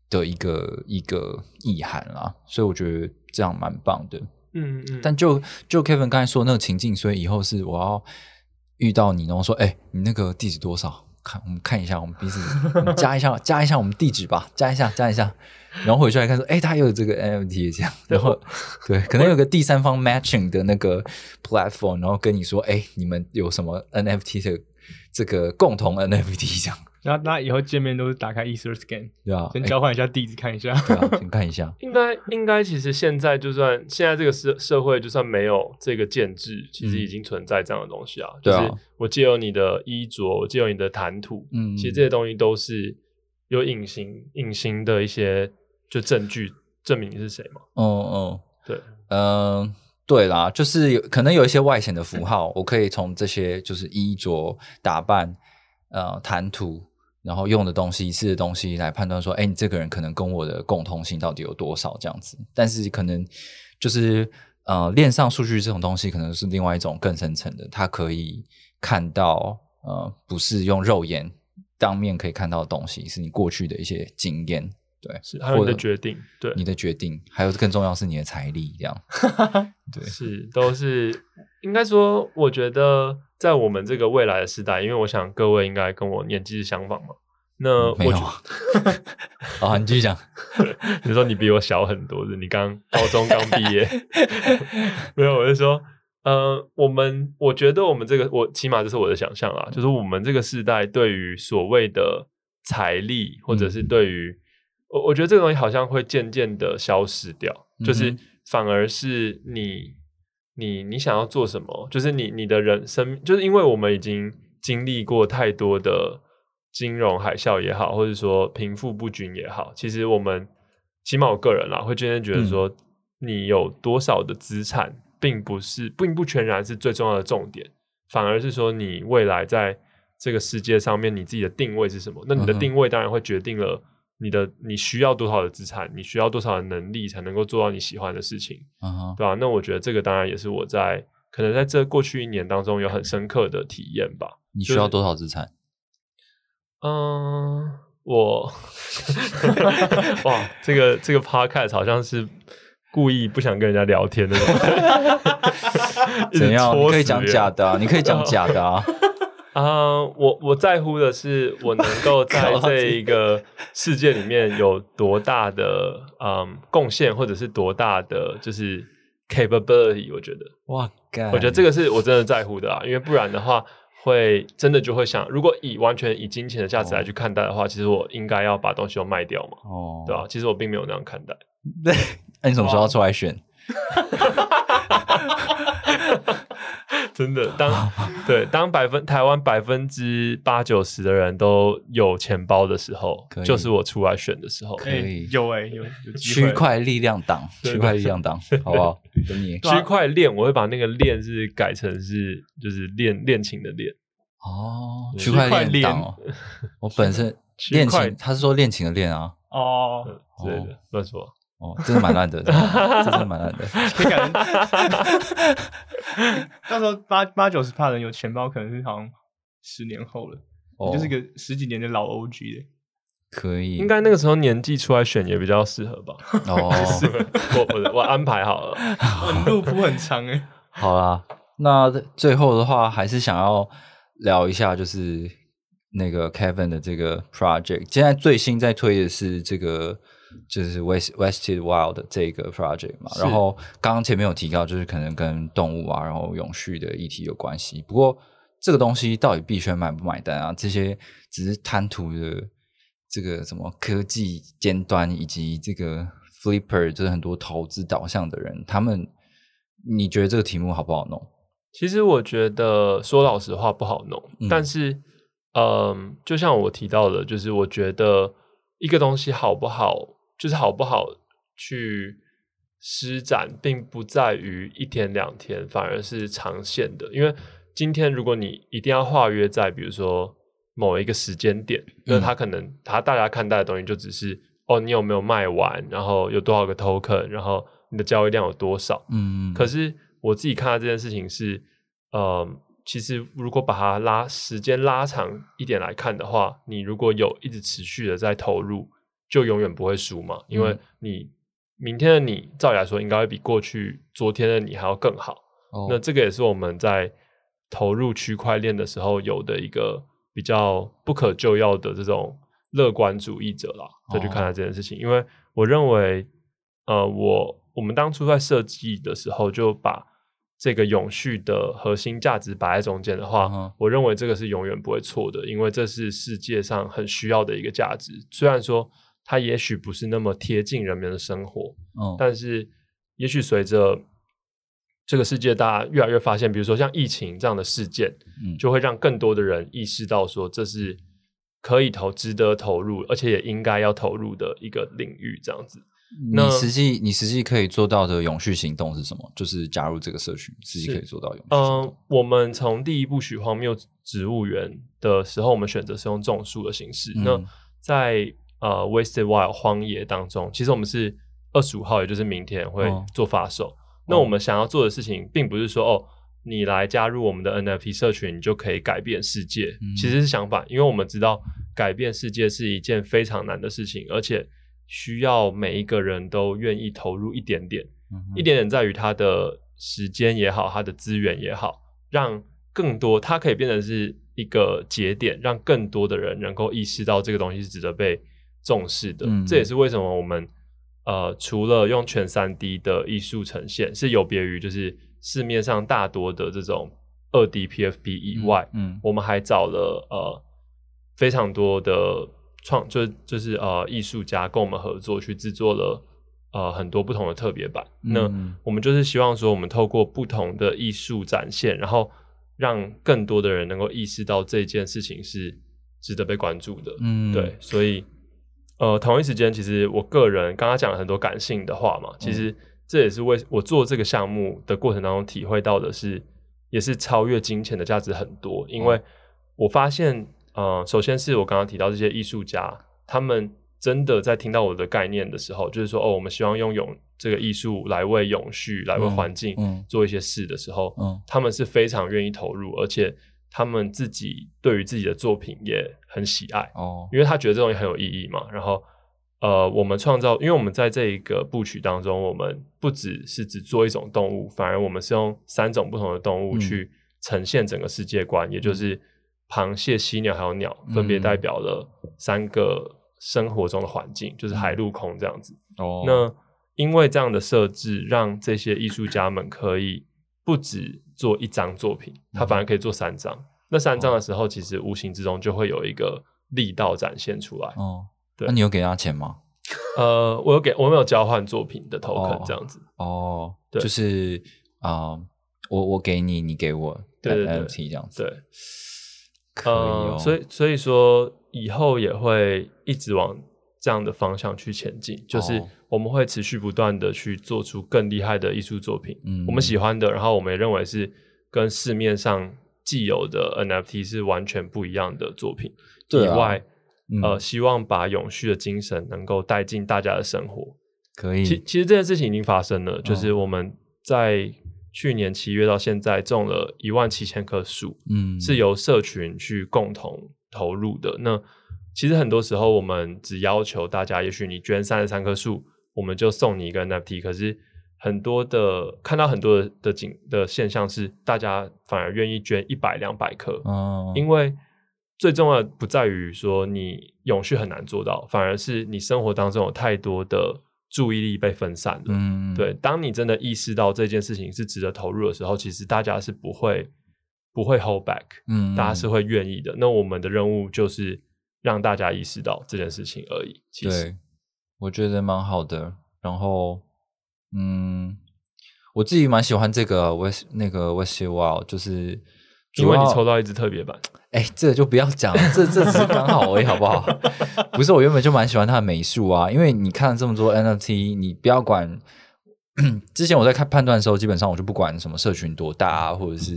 [0.09, 4.17] 的一个一个意涵啦，所以我觉得这样蛮棒的。
[4.53, 8.03] 嗯嗯，但就就 Kevin 刚才说的那个情境，所以以后是我要
[8.78, 11.03] 遇到你，然后说，哎、你那个地址多少？
[11.23, 12.39] 看我们看一下，我们彼此
[12.95, 15.36] 加一下， 加一下我们地址吧，加一下，加一下，
[15.86, 18.39] 然后回去来看说，哎、他有这个 NFT 这样，然后
[18.88, 21.03] 对，可能有个第三方 matching 的那个
[21.43, 24.59] platform，然后跟你说，哎、你们有什么 NFT 的
[25.11, 30.73] 这个共同 NFT 这样，然后那以后见面都是打开 Ether Scan，对啊，先哎交换一下地址看一下。
[30.88, 38.57] 对啊，先看一下， 应该应该其实现在就算现在这个社社会就算没有这个建制，其实已经存在这样的东西啊就是
[38.97, 42.95] 我借由你的衣着，我借由你的谈吐，嗯其实这些东西都是
[43.49, 45.49] 有隐形隐形的一些
[45.89, 46.51] 就证据
[46.83, 47.61] 证明你是谁嘛。
[47.73, 48.39] 哦哦。
[48.65, 49.73] 对，嗯，
[50.05, 55.33] 对啦，就是有可能有一些外显的符号， 我可以从这些就是衣着、打扮、
[55.89, 56.83] 呃谈吐，
[57.21, 62.38] 然后用的东西、吃的东西来判断说，哎，你这个人可能跟我的共通性到底有多少这样子。
[62.53, 63.25] 但是可能
[63.79, 64.29] 就是
[64.65, 68.43] 呃，链上数据这种东西，可能是另外一种更深层的，它可以
[68.81, 71.31] 看到呃，不是用肉眼
[71.77, 74.69] 当面可以看到的东西，是你过去的一些经验。
[75.01, 79.01] 对，是还有你的决定，对，你的决定，还有更重要是你的财力，这样。
[79.93, 81.13] 对，是都是
[81.61, 87.09] 应该说，我觉得在我们这个未来的时代，因为我想各位应该跟我年纪是相仿嘛。
[87.59, 88.33] 那没有我觉啊。
[89.73, 90.15] 啊，你继续讲。
[91.03, 93.87] 你说你比我小很多，是你刚高中刚毕业，
[95.15, 95.81] 没有，我是说，
[96.23, 102.27] 呃，我们我觉得我们这个，我起码这是我的想象啊，就是我们这个世代对于所谓的
[102.63, 104.37] 财力，或者是对于
[104.89, 108.15] 我，我觉得这个东西好像会渐渐的消失掉，就是
[108.49, 109.95] 反而是你，
[110.55, 116.21] 你，你想要做什么，就是你你的人生，就是因为我们已经经历过太多的
[116.71, 120.47] 金融海啸也好，或者说贫富不均也好，其实我们
[121.03, 122.73] 起码我个人啦，会渐渐觉得说，
[123.19, 127.69] 你有多少的资产，并不是并不全然是最重要的重点，
[128.09, 129.77] 反而是说你未来在
[130.19, 132.23] 这个世界上面你自己的定位是什么。
[132.27, 133.81] 那你的定位当然会决定了
[134.20, 138.59] 你的你需要多少的资产，你需要多少的能力才能够做到你喜欢的事情。
[139.15, 144.39] 对吧、那我觉得这个当然也是我在可能在这过去一年当中有很深刻的体验吧。
[144.53, 145.51] 你需要多少资产？
[146.82, 148.51] 嗯，我
[150.26, 152.28] 哇，这个这个 podcast 好像是
[152.91, 154.36] 故意不想跟人家聊天的
[156.34, 156.72] 怎样？
[156.89, 158.84] 可以讲假的、啊，你可以讲假的啊。
[159.64, 163.41] 啊、我我在乎的是我能够 在这一个
[163.74, 168.86] 世界里面有多大的嗯贡献，或者是多大的就是
[169.28, 170.14] capability。
[170.14, 173.66] 我觉得，哇，干我觉得这个是我真的在乎的啊，因为不然的话，
[174.03, 181.36] 会真的就会想，如果以完全以金钱的价值来去看待的话，其实我应该要把东西都卖掉嘛，哦，对吧、其实我并没有那样看待。
[182.41, 183.36] 那你什么时候要出来选？
[187.13, 187.91] 真的，当
[188.25, 194.75] 对当百分台湾百分之八九十的人都有钱包的时候就是我出来选的时候。
[194.77, 199.01] 哎可以有哎、有有区块力量党，区块力量党，好不好？
[199.27, 203.93] 等你 区块链，我会把那个链是改成是就是恋恋情的恋，
[204.39, 206.15] 哦，区块链哦。
[206.79, 207.35] 我本身
[207.71, 209.33] 恋情，他是说恋情的恋啊。
[209.49, 211.27] 哦，嗯之类的，乱说。
[211.60, 212.62] 哦，真的蛮烂的，真的
[213.03, 213.66] 这真的蛮烂的。
[213.95, 214.39] 可以感觉
[216.70, 219.10] 到时候八八九十趴人有钱包，可能是好像
[219.64, 220.38] 十年后了，
[220.78, 222.68] 哦，就是个十几年的老 OG 的。
[223.30, 226.14] 可以，应该那个时候年纪出来选也比较适合吧。
[226.47, 226.72] 哦。
[227.58, 228.78] 我我我安排好了，
[229.45, 231.26] 路铺很长哎、好啦，
[231.60, 233.68] 那最后的话，还是想要
[234.20, 235.30] 聊一下，就是
[235.91, 239.99] 那个 Kevin 的这个 project，现在最新在推的是这个
[240.47, 243.11] 就是 West Wested Wild 这个 project 嘛。
[243.19, 247.83] 然后刚刚前面有提到，就是可能跟动物啊，然后永续的议题有关系。
[247.88, 248.17] 不过
[248.61, 250.53] 这个东西到底币圈买不买单啊？
[250.53, 250.97] 这些
[251.31, 252.47] 只是贪图的
[253.09, 256.07] 这个什么科技尖端以及这个
[256.43, 259.07] Flipper，就是很多投资导向的人，他们
[259.88, 261.21] 你觉得这个题目好不好弄？
[261.73, 265.01] 其实我觉得说老实话不好弄，但是。
[265.59, 268.31] 嗯，就像我提到的，就是我觉得
[268.77, 269.97] 一个东西好不好，
[270.38, 271.07] 就是好不好
[271.55, 272.17] 去
[272.79, 277.11] 施展，并不在于一天两天，反而是长线的。
[277.13, 277.33] 因为
[277.75, 280.35] 今天如果你一定要化约在，比如说
[280.73, 289.05] 某一个时间点，那他可能他大家看待的东西就只是哦，你有没有卖完，然后有多少个 token，然后你的交易量有多少。
[289.11, 291.63] 嗯，可是我自己看到这件事情是，
[292.11, 292.61] 嗯。
[292.89, 298.88] 其实，如果把它拉时间拉长一点来看的话，你如果有一直持续的在投入，
[299.30, 300.41] 就永远不会输嘛。
[300.47, 301.30] 因为你
[301.78, 305.36] 明天的你，照理来说应该会比过去昨天的你还要更好。
[305.89, 307.11] 那这个也是我们在
[307.69, 310.03] 投入区块链的时候有的一个
[310.34, 312.38] 比较不可救药的这种
[312.71, 314.97] 乐观主义者啦，再去看待这件事情。
[314.97, 315.23] 因为
[315.53, 316.28] 我认为，
[316.86, 320.05] 呃，我我们当初在设计的时候就把。
[320.59, 328.11] 这个永续的核心价值摆在中间的话，我认为这个是永远不会错的，因为这是世界上很需要的一个价值。
[328.32, 328.89] 虽然说
[329.30, 332.67] 它也许不是那么贴近人们的生活，嗯但是
[333.17, 333.99] 也许随着
[335.05, 340.97] 这个世界大家越来越发现，比如说像疫情这样的事件，嗯就会让更多的人意识到说这是
[341.61, 345.82] 可以投、值得投入，而且也应该要投入的一个领域，这样子。
[346.32, 349.30] 你实际你实际可以做到的永续行动是什么？
[349.36, 351.47] 就是加入这个社群，实际可以做到永续。
[351.49, 353.75] 嗯，我们从第一部许荒谬
[354.05, 357.11] 植物园的时候，我们选择是用种树的形式。
[357.15, 357.38] 那
[357.82, 361.16] 在呃 Wasted Wild 荒野当中，其实我们是
[361.53, 363.76] 二十五号，也就是明天会做发售。
[364.08, 366.05] 那我们想要做的事情，并不是说哦，
[366.43, 369.78] 你来加入我们的 NFT 社群，你就可以改变世界。
[369.95, 371.41] 其实是相反，因为我们知道
[371.76, 374.47] 改变世界是一件非常难的事情，而且。
[374.89, 377.86] 需要每一个人都愿意投入一点点，
[378.38, 382.41] 一点点在于他的时间也好，他的资源也好，让
[382.72, 388.18] 更多他可以变成是一个节点，让更多的人能够意识到这个东西是值得被
[388.64, 389.26] 重视的。
[389.45, 390.47] 这也是为什么我们
[391.05, 396.91] 呃，除了用全三 D 的艺术呈现是有别于就是市面上大多的这种
[397.32, 400.41] 二 D PFP 以外，嗯，我们还找了呃
[401.16, 402.30] 非常多的。
[402.64, 406.03] 创就就是呃艺术家跟我们合作去制作了
[406.51, 407.86] 呃很多不同的特别版。
[408.01, 408.30] 那
[408.62, 412.12] 我们就是希望说，我们透过不同的艺术展现，然后
[412.58, 415.58] 让更多的人能够意识到这件事情是
[416.01, 416.93] 值得被关注的。
[416.99, 418.03] 嗯，对，所以
[418.78, 422.55] 呃同一时间，其实我个人刚刚讲了很多感性的话嘛，其实
[422.88, 426.21] 这也是为我做这个项目的过程当中体会到的是，
[426.69, 429.01] 也是超越金钱的价值很多，因为
[429.55, 430.28] 我发现。
[430.53, 432.75] 呃，首先是我刚刚提到这些艺术家，
[433.05, 433.47] 他们
[433.80, 439.55] 真的在听到我的概念的时候，就是说，哦，我们希望用永这个艺术来为永续、来为环境
[439.88, 443.15] 做一些事的时候，嗯，他们是非常愿意投入，而且
[443.49, 448.47] 他们自己对于自己的作品也很喜爱哦，因为他觉得这东西很有意义嘛。
[448.51, 448.83] 然后，
[449.41, 456.91] 呃，我们创造，因为我们在这一个部曲当中，我们不只是只做一种动物，反而我们是用三种不同的动物去
[457.21, 459.01] 呈现整个世界观，也就是。
[459.49, 465.57] 螃蟹、犀鸟还有鸟，分别代表了三个生活中的环境，就是海陆空这样子。
[465.77, 466.35] 哦，那
[466.75, 470.05] 因为这样的设置，让这些艺术家们可以
[470.43, 473.38] 不止做一张作品，他反而可以做三张。
[473.70, 477.74] 那三张的时候，其实无形之中就会有一个力道展现出来。
[477.76, 478.05] 哦，
[478.38, 478.47] 对。
[478.47, 479.38] 那你有给他钱吗？
[479.97, 482.80] 呃，我有给，我没有交换作品的 token 这样子。
[482.95, 484.41] 哦，对，就是
[484.80, 485.20] 啊，
[485.70, 488.24] 我我给你，你给我，对对对，这样子。
[488.24, 488.34] 对。
[489.65, 493.36] 呃，所以所以说以后也会一直往
[493.88, 501.09] 这样的方向去前进，就是我们会持续不断的去做出更厉害的艺术作品，嗯，我们喜欢的，然后我们也认为是
[501.49, 505.71] 跟市面上既有的 NFT 是完全不一样的作品，
[506.09, 506.61] 以外，
[507.23, 510.75] 呃，希望把永续的精神能够带进大家的生活，
[511.15, 511.45] 可以。
[511.45, 513.73] 其其实这件事情已经发生了，就是我们
[514.03, 514.51] 在。
[514.93, 521.15] 去年七月到现在种了一万七千棵树，嗯，是由社群去共同投入的。
[521.19, 521.39] 那
[521.97, 527.19] 其实很多时候我们只要求大家，也许你捐三十三棵树，我们就送你一个 NFT。
[527.19, 527.57] 可是
[527.97, 534.53] 很多的看到很多的的景的现象是，大家反而愿意捐一百两百棵，哦，因为
[535.17, 540.53] 最重要的不在于说你永续很难做到，反而是你生活当中有太多的
[540.91, 542.03] 注意力被分散了。
[542.09, 546.87] 嗯，对，当你真的意识到这件事情是值得投入的时候，其实大家是不会
[547.51, 549.73] 不会 hold back，嗯，大家是会愿意的。
[549.79, 551.19] 那我们的任务就是
[551.68, 553.61] 让大家意识到这件事情而已。
[553.70, 554.15] 其实，对，
[554.80, 555.93] 我觉得蛮好的。
[556.22, 556.82] 然后，
[557.51, 558.18] 嗯，
[558.95, 562.24] 我自己蛮喜欢这个 West 那个 West Wild，就是
[562.78, 563.99] 因为你抽到一只特别版。
[564.32, 567.05] 哎，这个就不要讲了，这这只是刚好而已，好不好？
[567.74, 571.99] 不是，我原本就蛮喜欢它的美术啊，因为你看了这么多 NFT，你不要管。
[573.13, 576.55] 之前我在看判断的时候，基本上我就不管什么社群多大啊，或者是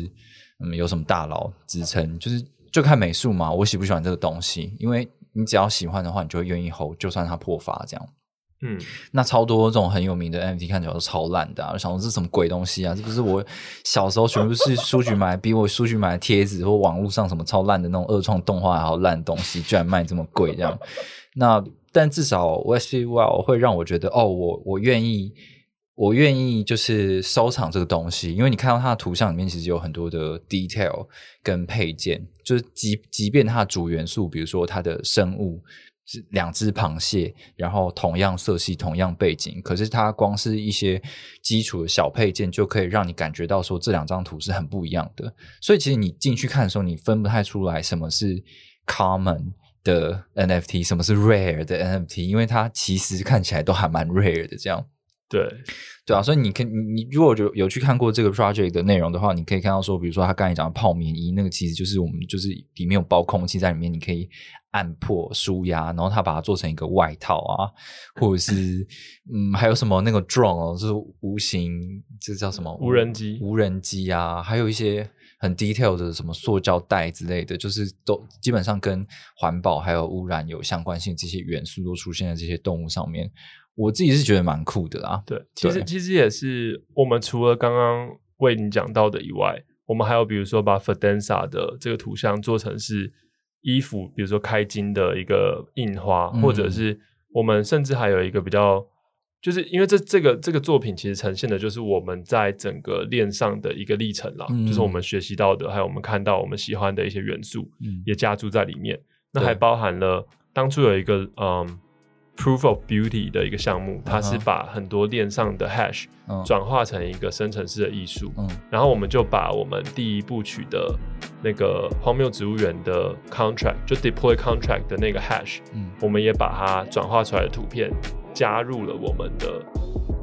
[0.63, 4.75] 嗯有什么大佬支撑，就是就看美术嘛，我喜不喜欢这个东西？
[4.79, 8.09] 因为你只要喜欢的话，你就会愿意 hold，就算它破发这样。
[8.62, 8.79] 嗯，
[9.12, 12.95] 那超多这种很有名的 NFT 看起来都超烂的，啊，想说这是什么鬼东西啊？
[12.95, 13.43] 这不是我
[13.85, 20.79] 小时候全部是书局买， 比我书局买的贴纸或网络上什么超烂的那种二创动画还要烂的东西，居然卖这么贵这样。
[21.35, 25.33] 那但至少 West Well 会让我觉得，哦，我我愿意。
[26.01, 31.07] 我愿意就是收藏这个东西，因为你看到它的图像里面其实有很多的 detail
[31.43, 35.63] 跟配件，就是即即便它的主元素，比如说它的生物
[36.07, 40.99] 是两只螃蟹，然后同样色系、同样背景，可是它光是一些
[41.43, 45.31] 基础的小配件就可以让你感觉到说这两张图是很不一样的。
[45.61, 48.43] 所以其实你进去看的时候，你分不太出来什么是
[48.87, 49.53] common
[49.85, 54.87] 的 NFT，什么是 rare 的 NFT，因为它其实看起来都还蛮 rare 的这样。
[55.31, 55.49] 对，
[56.05, 64.28] 对啊，所以你可你你如果有有去看过这个 project 的内容的话，你可以看到说，比如说他刚才讲的泡棉衣，那个其实就是我们就是里面有包空气在里面，你可以
[64.72, 67.70] 按破舒压，然后他把它做成一个外套啊，
[68.16, 68.85] 或者是
[69.33, 71.81] 嗯，还有什么那个 drone 哦，就是无形，
[72.20, 73.39] 这叫什么无人机？
[73.41, 75.09] 无人机啊，还有一些
[75.39, 79.07] 很 detail 的什么塑胶袋之类的，就是都基本上跟
[79.37, 83.31] 环保还有污染有相关性，这些元素都出现在这些动物上面。
[83.81, 85.22] 我自己是觉得蛮酷的啦。
[85.26, 93.11] 对，其实其实也是我们除了刚刚为你讲到的以外，我们还有比如说把 Fidenza 的这个图像做成是
[93.62, 97.01] 衣服，比如说开襟的一个印花，或者是
[97.33, 98.85] 我们甚至还有一个比较，
[99.41, 107.66] 就是因为这这个这个作品其实呈现的就是我们在整个链上的一个历程啦，就是我们学习到的，还有我们看到我们喜欢的一些元素，
[108.05, 109.01] 也加注在里面。
[109.33, 111.78] 那还包含了当初有一个嗯。
[112.41, 116.07] Proof of Beauty 的一个项目，它是把很多链上的 Hash
[116.43, 118.32] 转化成一个生成式的艺术。
[118.38, 120.99] 嗯，然后我们就把我们第一部曲的
[121.43, 127.91] 那个荒谬植物园的 Contract，就 Deploy Contract 的那个 Hash，嗯，我们也把它转化出来的图片
[128.32, 129.62] 加入了我们的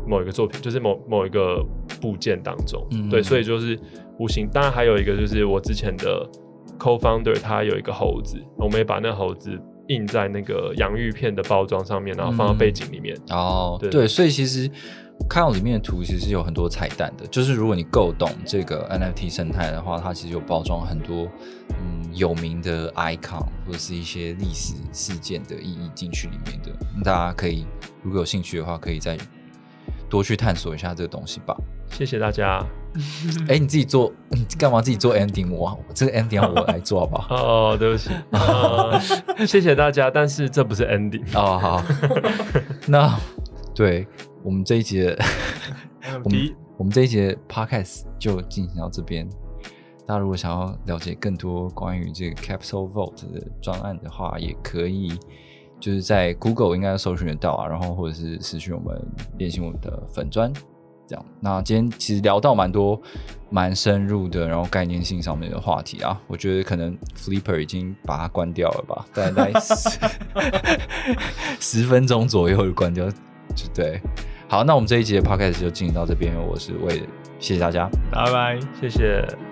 [0.08, 1.64] 某一个作品，就是某某一个
[2.02, 2.84] 部件当中。
[2.90, 3.80] 嗯，对，所以就是
[4.18, 4.50] 无形。
[4.52, 6.28] 当然还有一个就是我之前的
[6.80, 9.56] Co-founder，他有一个猴子，我们也把那猴子。
[9.88, 13.18] 印在那个洋芋片的包装上面，然后放到背景里面。
[13.30, 14.70] 哦，对，所以其实
[15.30, 17.26] 看到里面的图，其实有很多彩蛋的。
[17.28, 21.28] 就是如果你够懂这个 NFT 生态的话，它其实有包装很多
[21.70, 26.72] 嗯有名的 icon 或者是一些历史事件的意义进去里面的。
[27.04, 27.66] 大家可以
[28.04, 29.18] 如果有兴趣的话，可以再
[30.10, 31.56] 多去探索一下这个东西吧。
[31.90, 32.66] 谢谢大家。
[33.48, 35.52] 哎，你自己做，你干嘛自己做 ending？
[35.54, 37.36] 我这个 ending 我来做好不好？
[37.36, 38.10] 哦，对不起，
[39.46, 40.10] 谢谢大家。
[40.10, 41.58] 但是这不是 ending 哦。
[41.58, 41.84] 好，
[42.88, 43.18] 那
[43.76, 44.08] 对
[44.44, 45.18] 我们这一节，
[46.24, 49.28] 我们我们这一节 podcast 就进行到这边。
[50.06, 55.20] 大家如果想要了解更多关于这个 Capsule Vault 的专案的话，也可以
[55.82, 59.00] 就是在 Google 应该搜寻得到啊，然后或者是私讯我们
[59.38, 60.52] 联系我们的粉砖。
[61.08, 63.02] 这样，那今天其实聊到蛮多、
[63.50, 70.00] 蛮深入的，然后概念性上面的话题啊，我觉得可能 Flipper 已经把它关掉了吧，大概十
[71.60, 73.10] 十分钟左右就关掉，
[73.56, 74.02] 就对。
[74.50, 77.04] 好，那我们这一集的 Podcast 就进行到这边，我是为
[77.40, 79.47] 谢谢大家，拜拜，谢谢。